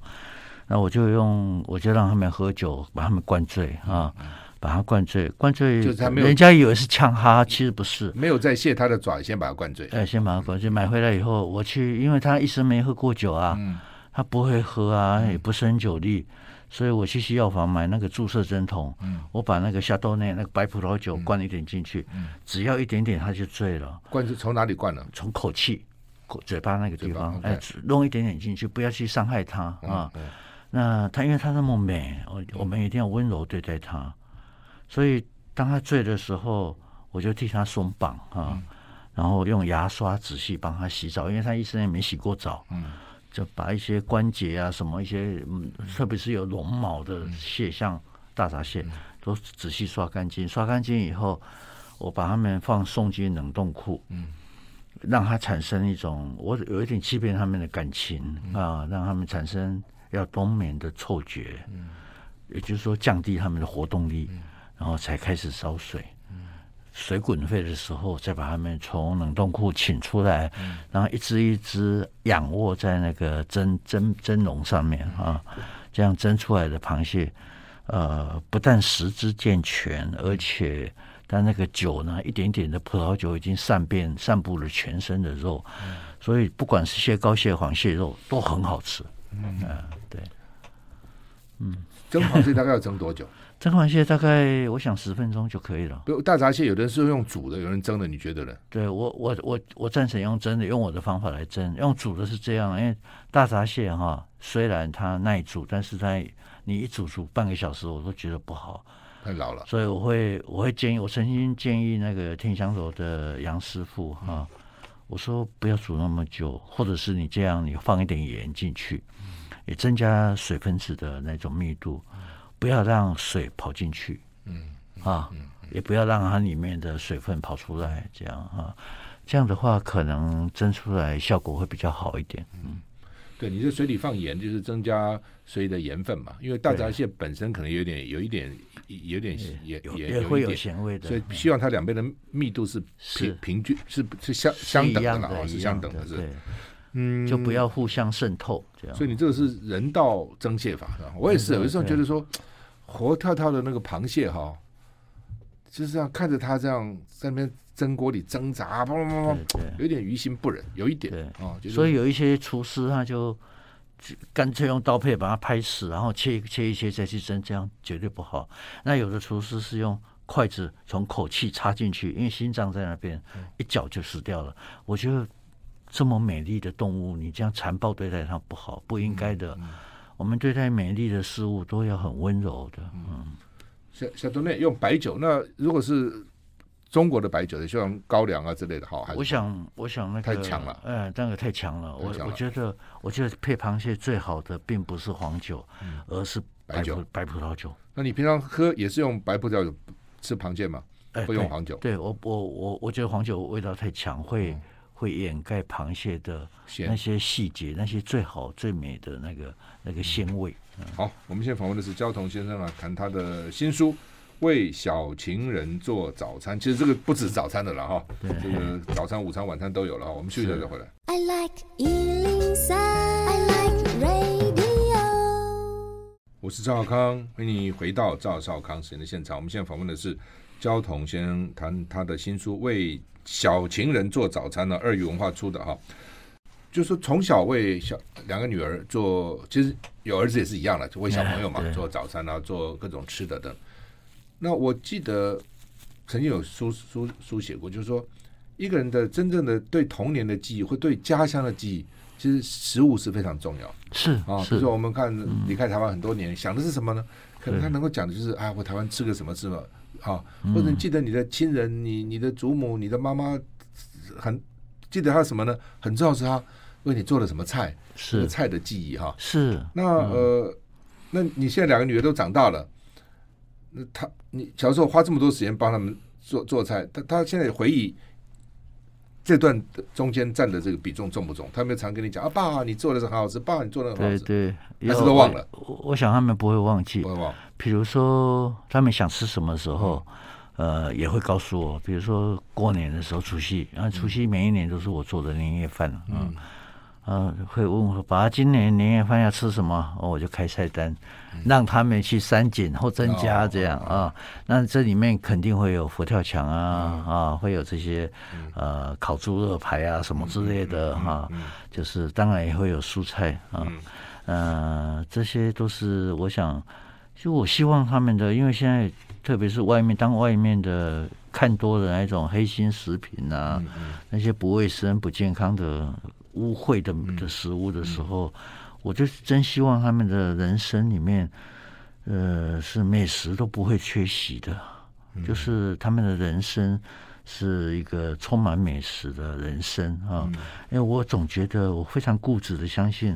[0.66, 4.12] 那我就用，我就让他们喝酒，把他们灌醉啊，
[4.62, 10.70] 把他灌醉，灌醉，就是他没有，人家以为是呛哈，其实不是，没有在卸他的爪，先把他灌醉，哎，先把他灌醉。
[10.70, 13.58] 买回来以后，我去，因为他一生没喝过酒啊，
[14.12, 16.24] 他不会喝啊，也不是很酒力。
[16.70, 24.00] 所以我去西药房买那个注射针筒，嗯、我把那个夏豆内那个白葡萄酒灌一点进去，嗯嗯、只要一点点他就醉了。
[24.08, 25.04] 灌是从哪里灌呢？
[25.12, 25.84] 从口气、
[26.28, 30.10] 口嘴巴那个地方，哎，弄一点点进去，不要去伤害他啊。
[30.14, 30.22] 嗯嗯、
[30.70, 34.14] 那他因为他那么美，我我们一定要温柔对待他。
[34.92, 35.24] 所以
[35.54, 36.78] 当他醉的时候，
[37.12, 38.62] 我就替他松绑啊，嗯、
[39.14, 42.62] 然后用牙刷仔细帮他洗澡，因为他一生也没洗过澡。
[42.70, 42.84] 嗯。
[43.32, 47.98] 就把一些关节啊，什么一些，嗯，特别是有绒毛的蟹，像
[48.34, 48.84] 大闸蟹，
[49.22, 50.46] 都仔细刷干净。
[50.46, 51.40] 刷干净以后，
[51.96, 54.26] 我把它们放送进冷冻库，嗯，
[55.00, 61.88] 让它产生一种，我有一点欺骗他们的感情啊，让他们产生要冬眠的错觉，嗯，
[62.50, 64.28] 也就是说降低他们的活动力，
[64.82, 66.04] 然后才开始烧水。
[66.92, 75.40] 水滚沸的时候，再把它们从冷冻库请出来，嗯、然后一只一只仰卧在那个蒸蒸蒸笼上面啊，
[75.92, 77.32] 这样蒸出来的螃蟹，
[77.86, 80.92] 呃，不但食之健全，而且
[81.28, 89.04] 它那个酒呢，一点点的葡萄酒已经散遍散布了全身的肉，嗯、所以不管是蟹膏、蟹黄、蟹肉都很好吃。
[89.30, 90.20] 嗯，呃、对，
[91.60, 91.76] 嗯，
[92.10, 93.24] 蒸螃蟹大概要蒸多久？
[93.62, 96.02] 蒸螃蟹大概我想十分钟就可以了。
[96.04, 98.52] 不，大闸蟹有的人是用煮的，有人蒸的，你觉得呢？
[98.68, 101.72] 对我，我我我赞成用蒸的，用我的方法来蒸。
[101.76, 102.96] 用煮的是这样，因为
[103.30, 106.20] 大闸蟹哈，虽然它耐煮，但是它
[106.64, 108.84] 你一煮煮半个小时，我都觉得不好，
[109.22, 109.64] 太老了。
[109.68, 114.46] 所以我会我会建议，我曾经建议那个天香楼的杨师傅哈，嗯、
[115.06, 119.04] 我说不要煮那么久，或者是你这样，你放一点盐进去，
[119.66, 122.02] 也增加水分子的那种密度。
[122.62, 125.28] 不要让水跑进去，嗯，嗯啊，
[125.72, 128.72] 也不要让它里面的水分跑出来，这样啊，
[129.26, 132.46] 这样的话可能蒸出来效果会比较好一点。
[132.64, 132.80] 嗯，
[133.36, 142.80] 对，你在水里放盐就是增加水的盐分嘛，因为大闸蟹本身可能有点、有一点、有点盐，也也会有咸味的，所以希望它两边的密度是
[143.16, 146.30] 平平均，是是相相等的啊，是相等的，是。
[146.92, 148.96] 嗯，就不要互相渗透，这样。
[148.96, 151.12] 所以你这个是人道蒸蟹法，是吧？
[151.18, 152.24] 我也是，有时候觉得说。
[152.92, 154.54] 活跳跳的那个螃蟹哈，
[155.70, 161.58] 就是这样看着它这样在那边蒸锅里挣扎，砰砰砰砰，有点于心不忍，有一点啊。
[161.70, 163.36] 所以有一些厨师他就
[164.32, 168.48] 干脆用刀片把它拍死，然后切切一切再去蒸，这样绝对不好。
[168.84, 173.20] 那有的厨师是用筷子从口气插进去，因为心脏在那边，
[173.56, 174.54] 一脚就死掉了。
[174.84, 175.26] 我觉得
[175.88, 179.58] 这么美丽的动物，你这样残暴对待它不好，不应该的。
[180.16, 182.82] 我们对待美丽的事物都要很温柔的。
[182.94, 183.26] 嗯，
[183.92, 186.24] 小小东内用白酒，那如果是
[186.88, 189.18] 中国的白酒的，像高粱啊之类的，好还是？
[189.18, 190.80] 我想，我想那个太强了。
[190.84, 191.96] 哎，那个太强了。
[191.96, 195.66] 我我觉得，我觉得配螃蟹最好的并不是黄酒，
[196.06, 197.72] 而是白酒，白葡萄酒。
[197.94, 199.74] 那你平常喝也是用白葡萄酒
[200.20, 200.82] 吃螃蟹吗？
[201.26, 201.76] 不用黄酒？
[201.76, 204.56] 对我，我我我觉得黄酒味道太强，会。
[205.02, 210.54] 会掩盖螃蟹的那些细节，那些最好最美的那个那个鲜味。
[210.94, 213.90] 好，我们现在访问的是焦桐先生啊，谈他的新书
[214.38, 216.56] 《为小情人做早餐》。
[216.62, 220.12] 其实这个不止早餐的了哈，对这个早餐、午餐、晚餐都有了哈。
[220.12, 220.86] 我们休息一下再回来。
[221.06, 225.02] I like 103, I like radio。
[226.38, 229.34] 我是赵少康，欢迎你回到赵少康时间的现场。
[229.36, 230.16] 我们现在访问的是
[230.62, 232.96] 焦桐先生，谈他的新书《为》。
[233.24, 235.78] 小情人做早餐呢，二语文化出的哈，
[236.72, 237.96] 就是说从小为小
[238.26, 243.54] 两个女儿做，其实有儿子也是一样的，就为小朋友嘛做早餐啊，做各种吃的等。
[244.40, 245.40] 那我记得
[246.08, 248.04] 曾经有书书书写过，就是说
[248.56, 251.86] 一个人的真正的对童年的记忆或对家乡的记忆，
[252.18, 253.72] 其实食物是非常重要。
[253.92, 257.04] 是啊，比如说我们看离开台湾很多年，想的是什么呢？
[257.40, 259.62] 可能他能够讲的就是啊，我台湾吃个什么吃嘛。
[260.02, 260.22] 啊，
[260.54, 263.38] 或者你记得你的亲人，你你的祖母，你的妈妈，
[264.18, 264.40] 很
[264.90, 265.56] 记得他什么呢？
[265.80, 266.42] 很重要是他
[266.82, 269.14] 为你做了什么菜，是菜的记忆哈。
[269.16, 270.54] 是那呃，
[271.10, 272.68] 那你现在两个女儿都长大了，
[273.70, 277.94] 那他你小时候花这么多时间帮他们做做菜，他他现在回忆。
[279.24, 279.62] 这段
[279.94, 281.48] 中间占的这个比重重不重？
[281.52, 285.46] 他们常跟你讲啊，爸，你做的是很好吃，爸，你做的很好吃，对对，还是都忘了。
[285.52, 287.32] 我，我想他们不会忘记，不会忘。
[287.62, 290.04] 比如说他们想吃什么时候，
[290.56, 291.78] 嗯、呃，也会告诉我。
[291.80, 296.16] 比如说过年的时候，除夕，然后除夕每一年都是我做的年夜饭，嗯。
[296.20, 296.34] 嗯
[297.04, 299.92] 嗯，会问我爸今年年夜饭要吃什么？
[299.98, 300.96] 哦，我就开菜单，
[301.44, 304.14] 让他们去删减或增加这样啊。
[304.46, 308.08] 那这里面肯定会有佛跳墙啊啊，会有这些
[308.54, 311.28] 呃烤猪肉排啊什么之类的哈。
[311.72, 313.66] 就是当然也会有蔬菜啊，
[314.26, 316.62] 呃，这些都是我想，
[317.14, 318.90] 就我希望他们的，因为现在
[319.22, 323.62] 特别是外面当外面的看多了那种黑心食品啊，
[324.10, 325.92] 那些不卫生不健康的。
[326.34, 328.32] 污秽的的食物的时候，
[328.80, 331.30] 我就真希望他们的人生里面，
[332.06, 334.58] 呃，是美食都不会缺席的，
[335.14, 336.80] 嗯、就是他们的人生
[337.26, 340.24] 是一个充满美食的人生啊。
[340.28, 340.32] 嗯、
[340.70, 343.14] 因为我总觉得我非常固执的相信，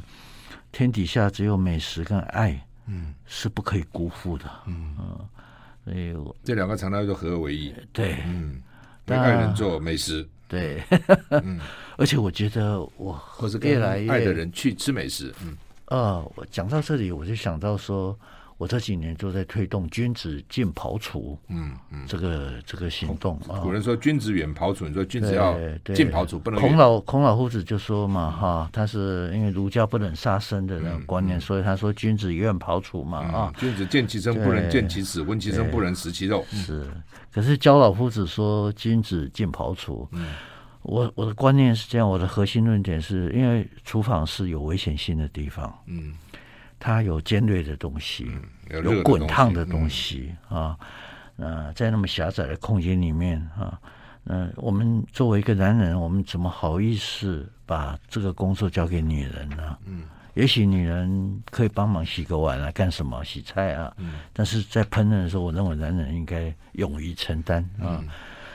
[0.70, 4.94] 天底下只有美食跟爱，嗯，是不可以辜负的，嗯。
[4.98, 5.28] 嗯，
[5.84, 8.60] 所以我这两个常常就合二为一，对，嗯，
[9.04, 10.26] 对爱人做美食。
[10.48, 10.82] 对，
[11.30, 11.60] 嗯，
[11.98, 13.20] 而且我觉得我
[13.62, 18.16] 越来越爱的人去吃美食，嗯，啊，我讲到这里，我就想到说，
[18.58, 23.60] 我这几年都在推动君子进庖厨，嗯嗯，这个这个行动啊。
[23.60, 25.54] 古人说君子远庖厨，你说君子要
[25.94, 26.58] 进庖厨，不能。
[26.58, 36.44] 孔老孔老夫子就说嘛，哈，他是因为儒家不能杀生的那个观念，所以他说君子远庖厨嘛，啊，君子见其生不能见其死，闻其声不能食其肉。
[36.50, 36.86] 是。
[37.30, 40.28] 可是焦老夫子说君子进庖厨，嗯，
[40.80, 46.14] 我我的观念是这样，我的核心论点是因为厨房是有危险性的地方，嗯，
[46.78, 48.30] 它有尖锐的东西，
[48.70, 50.78] 有滚烫的东西啊，
[51.36, 53.80] 呃，在那么狭窄的空间里面啊，
[54.24, 59.76] 嗯，我们作为一个男人，我们怎么好意思把这个工作交给女人呢？
[59.86, 60.04] 嗯。
[60.34, 63.90] 也许女人可以帮忙洗个碗啊，干什么洗菜啊？
[63.96, 67.96] 嗯、但是在烹饪的时候，我认为男人应该勇于承担啊。
[68.02, 68.08] 嗯、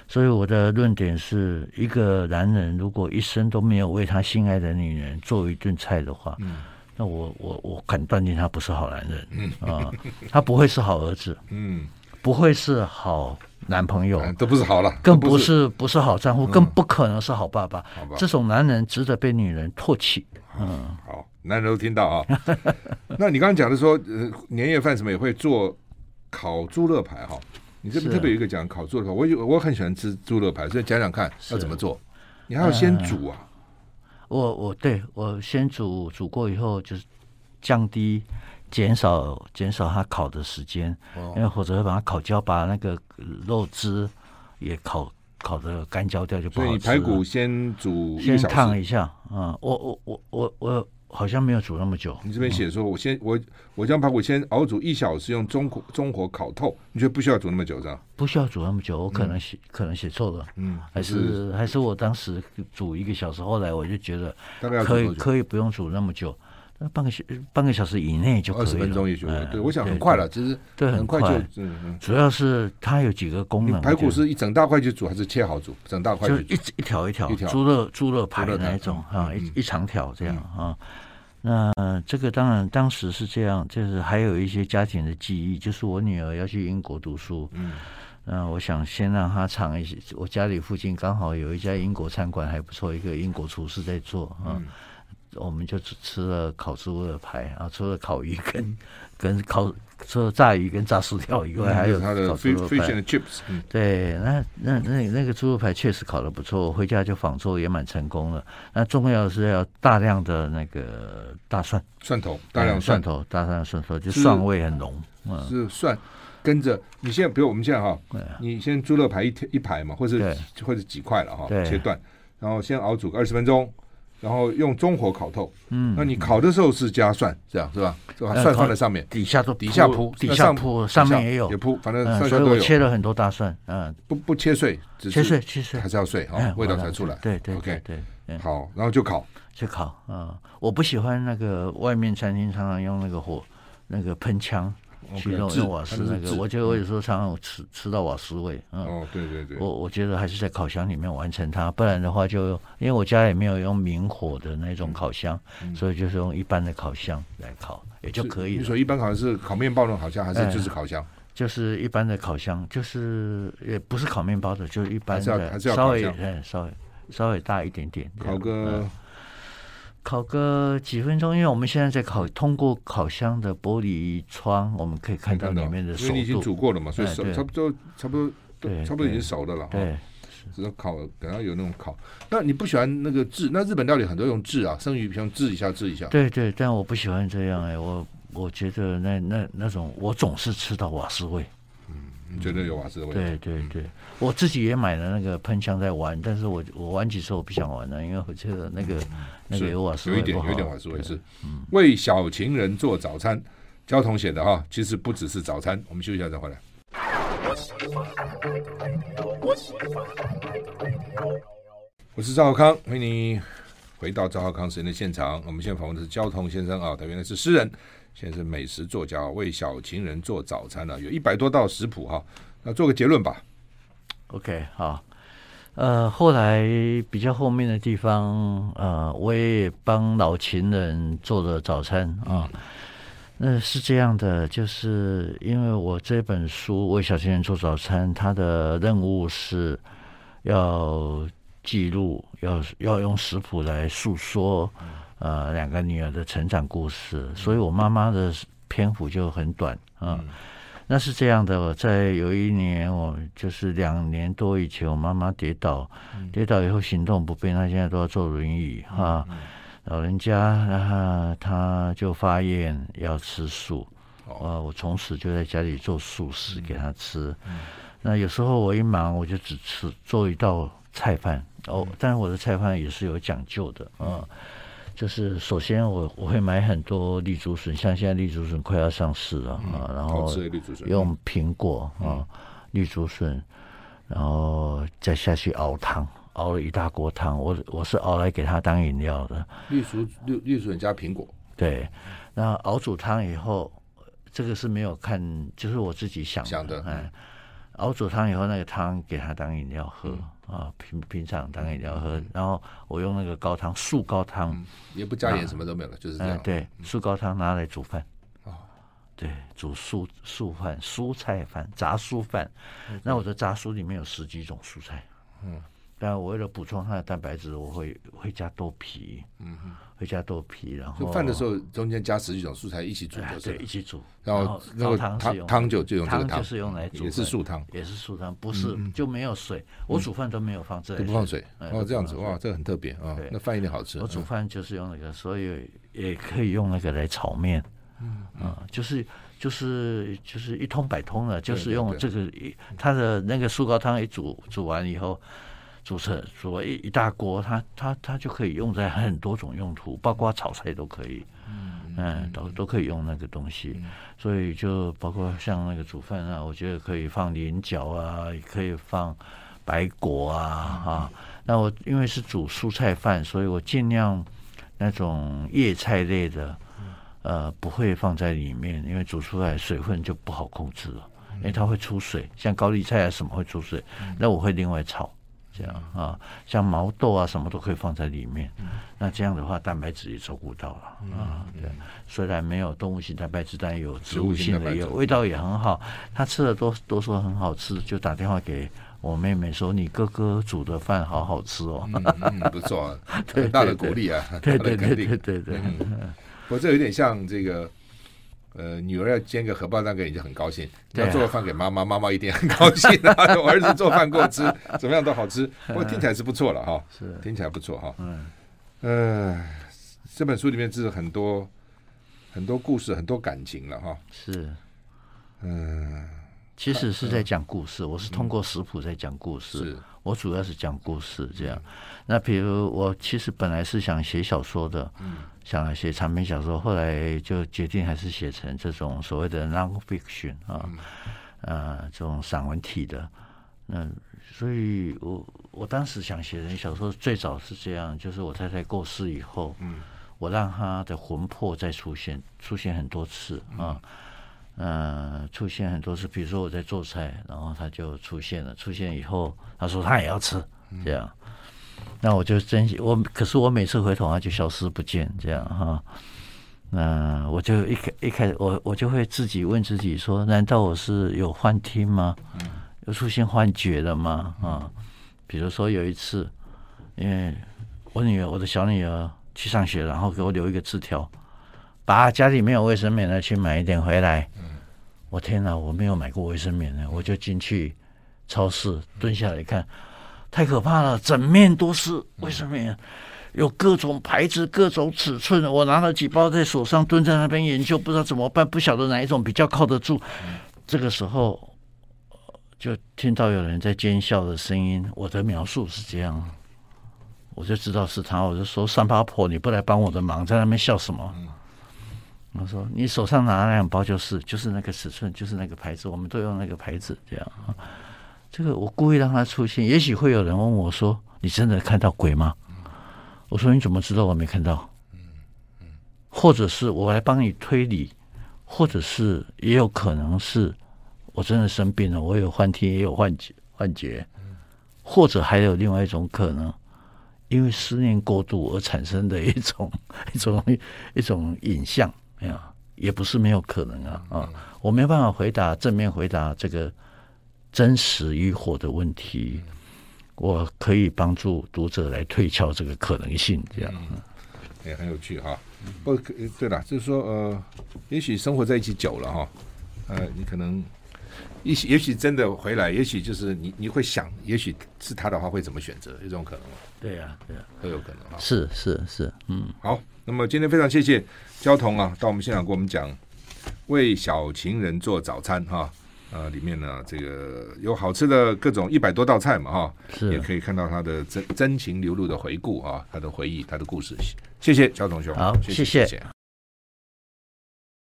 [0.08, 6.58] 所以我的论点是一个男人如果一生都没有为他心爱的女人做一顿菜的话，嗯、
[6.96, 9.92] 那我我我敢断定他不是好男人，嗯、啊，
[10.30, 11.88] 他不会是好儿子，嗯，
[12.22, 17.84] 不会是好男朋友，都不是好了，更不是不是好丈夫，嗯、更不可能是好爸爸。
[17.96, 20.26] 好吧，这种男人值得被女人唾弃。
[20.60, 21.28] 嗯，好。
[21.44, 22.40] 男人都听到啊，
[23.18, 25.76] 那你刚刚讲的说，呃，年夜饭什么也会做
[26.30, 27.36] 烤猪肋排哈，
[27.82, 32.00] 你这边特别有一个讲烤猪肋排，我有我很喜欢吃猪肋排，所以讲讲看要怎么做。
[32.46, 33.42] 你还要先煮啊？
[34.32, 37.04] 我我对我先煮煮过以后，就是
[37.62, 38.24] 降低
[38.70, 40.96] 减少减少它烤的时间，
[41.36, 42.98] 因为否则会把它烤焦，把那个
[43.46, 44.10] 肉汁
[44.60, 46.80] 也烤烤的干焦掉就不好吃。
[46.80, 50.88] 所以排骨先煮先烫一下啊，我我我我我。
[51.14, 52.18] 好像没有煮那么久。
[52.24, 53.40] 你这边写说，我先我
[53.76, 56.78] 我将排骨先熬煮一小时，用中火中火烤透。
[56.92, 58.02] 你觉得不需要煮那么久是吧？
[58.16, 60.46] 不需要煮那么久，我可能写可能写错了。
[60.56, 62.44] 嗯，还是还是我当时
[62.74, 64.36] 煮一个小时，后来我就觉得
[64.84, 66.51] 可以可以不用煮那么久，那
[66.90, 68.70] 半个小半个小时以内就可以了。
[68.70, 71.64] 二十分钟也就对，我想很快了，其实对很快就
[72.00, 73.80] 主要是它有几个功能。
[73.82, 75.76] 排骨是一整大块去煮还是切好煮？
[75.86, 80.78] 整大块就一一条一条猪肉猪肉排的那一种啊，一一长条这样啊。
[81.44, 81.72] 那
[82.06, 87.72] 这个当然当时是这样，就是还有一些家庭的记忆，就是我女儿要去英国读书，嗯，
[88.24, 89.98] 那我想先让她尝一些。
[90.16, 94.68] 我家里附近刚好有一家英国餐馆还不错，一个英国厨师在做啊，嗯、
[95.36, 98.78] 我们就吃吃了烤猪肉排啊，除了烤鱼跟
[99.18, 99.74] 跟烤。
[100.08, 103.04] 除了炸鱼跟炸薯条以外，还有烤猪肉排。
[103.70, 108.44] 对，那那那那个猪肉排确实烤的不错，我回家就仿做，也蛮成功的。
[108.74, 114.92] 那重要的是要大量的那个大蒜、蒜头，大量蒜头，大量蒜头，就蒜味很浓。
[115.48, 115.96] 是蒜
[116.42, 117.96] 跟着你现在，比如我们现在哈，
[118.40, 122.02] 你先猪肉排一一排嘛，或者或者几块了哈，切断，
[122.40, 123.72] 然后先熬煮个二十分钟。
[124.22, 127.96] 然后用中火烤透，嗯，那你烤的时候是加蒜，这样是吧？
[128.20, 131.50] 把蒜放在上面，底下都底下铺，底下铺，上面也有。
[131.50, 132.46] 也铺，反正蒜蒜都有。
[132.46, 135.80] 所以我切了很多大蒜，嗯，不不切碎，切碎切碎。
[135.80, 137.16] 还是要碎啊，味道才出来。
[137.16, 137.82] 对对，OK。
[137.84, 143.44] 对，好，然后就烤，就烤，嗯，我不喜欢那个外面餐厅常常用那个火
[143.88, 144.72] 那个喷枪
[145.16, 148.62] 其中用瓦斯那个，我觉得我有时候常常吃吃到瓦斯味。
[148.72, 155.40] 嗯，哦，对对对，我我觉得还是在烤箱里面完成它，不然的话就因为我家也没有用明火的那种烤箱，
[155.76, 158.58] 所以就是用一般的烤箱来烤也就可以。
[158.58, 161.06] 你说一般烤箱是烤面包的烤箱还是就是烤箱？
[161.34, 166.04] 就是一般的烤箱，就是也不是烤面包的，就是一般的，稍微
[166.44, 166.72] 稍微
[167.10, 168.84] 稍微大一点点，烤个。
[170.04, 176.10] 烤个几分钟，因为我们现在在烤，通过烤箱的玻璃窗，我们可以看到里面的熟度。
[176.10, 179.68] 因为你已经煮过了嘛，所以熟差不多，差不多，对，差不多已经熟的了。
[179.72, 179.96] 对，
[180.56, 181.96] 只要烤，等下有那种烤。
[182.30, 183.50] 那你不喜欢那个炙？
[183.54, 186.08] 那日本料理很多用炙啊，生鱼片炙一下，炙一下。
[186.08, 191.46] 对对，但我不喜欢这样哎，我我觉得那那那种，我总是吃到瓦斯味。
[192.40, 193.20] 绝对有瓦斯的味道。
[193.20, 193.84] 对对对，
[194.20, 198.96] 我自己也买了那个喷枪在玩，但是我我玩几次我不想玩了，因为我觉得那个
[199.48, 201.20] 那个有瓦斯，有一点有一点瓦斯味是。
[201.72, 203.42] 为小情人做早餐，
[203.86, 205.84] 焦桐写的哈，其实不只是早餐。
[205.90, 206.58] 我们休息一下再回来。
[212.16, 213.42] 我是赵浩康，欢迎你
[213.98, 215.42] 回到赵浩康时间的现场。
[215.46, 217.70] 我们现在访问的是焦桐先生啊，他原来是诗人。
[218.14, 222.24] 现在是美食作家，为小情人做早餐呢，有一百多道食谱哈。
[222.64, 223.42] 那做个结论吧。
[224.28, 225.04] OK，好。
[225.76, 226.62] 呃，后来
[227.10, 232.50] 比较后面的地方，呃，我也帮老情人做了早餐啊。
[233.38, 239.80] 那是这样的，就是因为我这本书为小情人做早餐，他的任务是
[240.44, 241.26] 要
[241.64, 244.70] 记录，要要用食谱来诉说。
[245.22, 248.34] 呃，两个女儿的成长故事，所以我妈妈的
[248.68, 250.18] 篇幅就很短啊。
[250.20, 250.28] 嗯、
[250.88, 259.24] 那是这样的，在有一年，我就是两年多以前，我妈妈跌倒，嗯、跌倒以后行动不便，她现在都要坐轮椅哈。
[259.30, 259.38] 嗯嗯、
[259.84, 263.88] 老人家，然后她就发愿要吃素，
[264.28, 267.30] 啊、哦，我从此就在家里做素食给她吃。
[267.46, 267.54] 嗯。
[267.54, 267.60] 嗯、
[268.02, 271.46] 那有时候我一忙，我就只吃做一道菜饭。
[271.68, 274.28] 哦，但是我的菜饭也是有讲究的啊。
[274.92, 280.32] 嗯就是首先我我会买很多绿竹笋，像现在绿竹笋快要上市了啊，然后
[280.86, 282.28] 用苹果啊
[282.72, 283.42] 绿竹笋，
[284.08, 289.46] 然后再下去熬汤，熬了一大锅汤，我我是熬来给他当饮料的。
[289.70, 291.88] 绿竹绿绿竹笋加苹果，对，
[292.34, 293.72] 那熬煮汤以后，
[294.32, 295.20] 这个是没有看，
[295.56, 297.10] 就是我自己想的，想的嗯，
[297.82, 300.10] 熬煮汤以后那个汤给他当饮料喝。
[300.10, 304.62] 嗯啊，平平常当饮料喝，然后我用那个高汤素高汤，
[304.94, 306.38] 也不加盐，什么都没有了，就是这样。
[306.44, 308.06] 对，素高汤拿来煮饭。
[308.44, 308.52] 哦，
[309.16, 312.52] 对，煮素素饭、蔬菜饭、杂蔬饭。
[313.02, 315.02] 那我的杂蔬里面有十几种蔬菜。
[315.42, 315.64] 嗯。
[316.04, 334.00] 但我为了补充它的蛋白质，我会会加豆皮，嗯哼，会加豆皮，然后饭的时候中间加十几种素菜一起煮，对，一起煮，然后那个汤汤就就用这个汤，就是用来煮，也是素汤，也是素汤，不是就没有水，我煮饭都没有放这，都不放水，哦，这样子哇，这个很特别啊，那饭一定好吃。
[334.00, 337.64] 我煮饭就是用那个，所以也可以用那个来炒面，
[338.02, 339.06] 嗯啊，就是
[339.38, 342.28] 就是就是一通百通了，就是用这个
[342.76, 345.22] 它的那个素高汤一煮煮完以后。
[345.84, 353.86] 煮成煮一一大锅，它它它就可以用在很多种用途，包括炒菜都可以，嗯，嗯，都都可以用那个东西，嗯、
[354.18, 359.16] 所以就包括像那个煮饭啊，我觉得可以放菱角啊，也可以放
[359.66, 361.12] 白果啊，嗯、啊，
[361.44, 364.24] 那我因为是煮蔬菜饭，所以我尽量
[364.78, 366.56] 那种叶菜类的，
[367.24, 373.84] 呃，不会放在里面，因为煮出来水分就不好控制了，因为它会出水，像高丽菜啊什么会出水，
[374.20, 375.12] 那我会另外炒。
[375.62, 378.50] 这样啊，像毛豆啊，什么都可以放在里面。
[378.60, 381.46] 嗯、那这样的话，蛋白质也照顾到了、嗯、啊。
[381.54, 381.70] 对，
[382.08, 385.80] 虽然没有动物性蛋白质，但有植物性的，有味道也很好。
[386.14, 388.70] 他吃的都都说很好吃，就打电话给
[389.02, 391.88] 我妹妹说：“你哥哥煮的饭好好吃哦。
[391.94, 393.00] 嗯”嗯，不错啊，
[393.34, 395.62] 很大的鼓励啊，对对对对对对。
[396.50, 397.70] 我这有点像这个。
[398.54, 403.16] 呃，女儿要煎个荷包蛋给你就很高兴，要做个饭给妈妈，妈妈一定很高兴啊！
[403.42, 404.44] 我儿子做饭给我吃，
[404.78, 405.50] 怎么样都好吃。
[405.68, 407.96] 不过听起来是不错了哈，是听起来不错哈。
[408.00, 408.26] 嗯，
[408.82, 409.42] 呃，
[410.16, 411.50] 这本书里面是很多
[412.34, 413.98] 很多故事，很多感情了哈。
[414.12, 414.54] 是，
[415.42, 416.10] 嗯，
[416.58, 419.78] 其实是在讲故事，我是通过食谱在讲故事。
[420.02, 421.62] 是，我主要是讲故事这样。
[422.06, 425.18] 那比如我其实本来是想写小说的，嗯。
[425.44, 430.70] 想来写长篇小说，后来就决定还是写成这种所谓的 non-fiction 啊，
[431.42, 433.10] 呃，这种散文体的。
[433.66, 433.90] 那
[434.32, 439.82] 所以我我当时想写的小说最早是这样，就是我太太过世以后，嗯，
[440.20, 443.82] 我让她的魂魄再出现，出现很多次啊。
[444.58, 450.44] 呃，出现很多次，比如说我在做菜，然后他就出现了，出现以后他说他也要吃，
[450.86, 451.10] 这样，
[452.00, 455.82] 那我就珍惜我，可是我每次回头他就消失不见，这样哈。
[456.74, 462.16] 那我就一开一开始，我我就会自己问自己说：难道我是有幻听吗？
[462.88, 464.36] 有出现幻觉了吗？
[464.42, 464.72] 啊，
[465.28, 466.30] 比如说有一次，
[466.96, 467.36] 因为
[467.94, 471.10] 我女儿，我的小女儿去上学，然后给我留一个字条，
[471.84, 474.30] 把家里没有卫生棉的去买一点回来。
[475.12, 477.76] 我天哪，我没有买过卫生棉呢，我就进去
[478.30, 479.68] 超市蹲下来看，
[480.32, 482.76] 太可怕了，整面都是卫生棉。
[483.34, 490.02] 有各种牌子、各种尺寸，我拿了几包在手上，蹲在那边研究，不知道怎么办，不晓得哪一种比较靠得住。
[490.66, 491.54] 这个时候，
[492.58, 494.90] 就听到有人在奸笑的声音。
[494.96, 496.26] 我的描述是这样，
[497.36, 498.22] 我就知道是他。
[498.22, 501.14] 我就说：“三八婆，你不来帮我的忙，在那边笑什么？”
[502.34, 507.32] 我说：“你手上拿那两包就是，就是那个尺寸，就是那个牌子，我们都用那个牌子。”这样，
[508.32, 509.66] 这个我故意让他出现。
[509.66, 512.34] 也许会有人问我说：“你真的看到鬼吗？”
[513.30, 514.70] 我说，你怎么知道我没看到？
[514.94, 515.68] 嗯
[516.14, 517.90] 或者是我来帮你推理，
[518.44, 520.54] 或者是也有可能是
[521.14, 524.06] 我真的生病了，我有幻听，也有幻觉，幻觉，
[524.84, 526.54] 或者还有另外一种可能，
[527.30, 529.72] 因为思念过度而产生的一种
[530.14, 530.44] 一种
[530.94, 531.90] 一种影像，
[532.22, 532.42] 哎呀，
[532.76, 534.30] 也不是没有可能啊啊！
[534.62, 536.72] 我没办法回答正面回答这个
[537.52, 539.42] 真实与否的问题。
[540.16, 543.74] 我可以帮助读者来推敲这个可能性，这样，
[544.64, 545.36] 也、嗯、很有趣哈。
[545.84, 545.98] 不，
[546.38, 547.44] 对了，就是说，呃，
[547.90, 549.30] 也许生活在一起久了哈，
[549.88, 550.64] 呃，你可能
[551.42, 556.56] 也许也许真的回来，也许就是你你会想，也许是他的话会怎么选择，有这种可能吗？
[556.80, 558.18] 对呀、啊，对呀、啊，都有可能哈。
[558.20, 561.04] 是是是，嗯，好，那么今天非常谢谢
[561.42, 562.96] 焦桐啊，到我们现场给我们讲
[563.66, 565.68] 为小情人做早餐哈。
[566.14, 569.74] 呃，里面呢，这个有好吃的各种一百多道菜嘛，哈，
[570.12, 573.96] 也可以看到他的真真情流露的回顾啊，他的回忆，他的故事。
[574.40, 575.66] 谢谢焦同兄，好，谢谢。
[575.66, 576.21] 谢谢。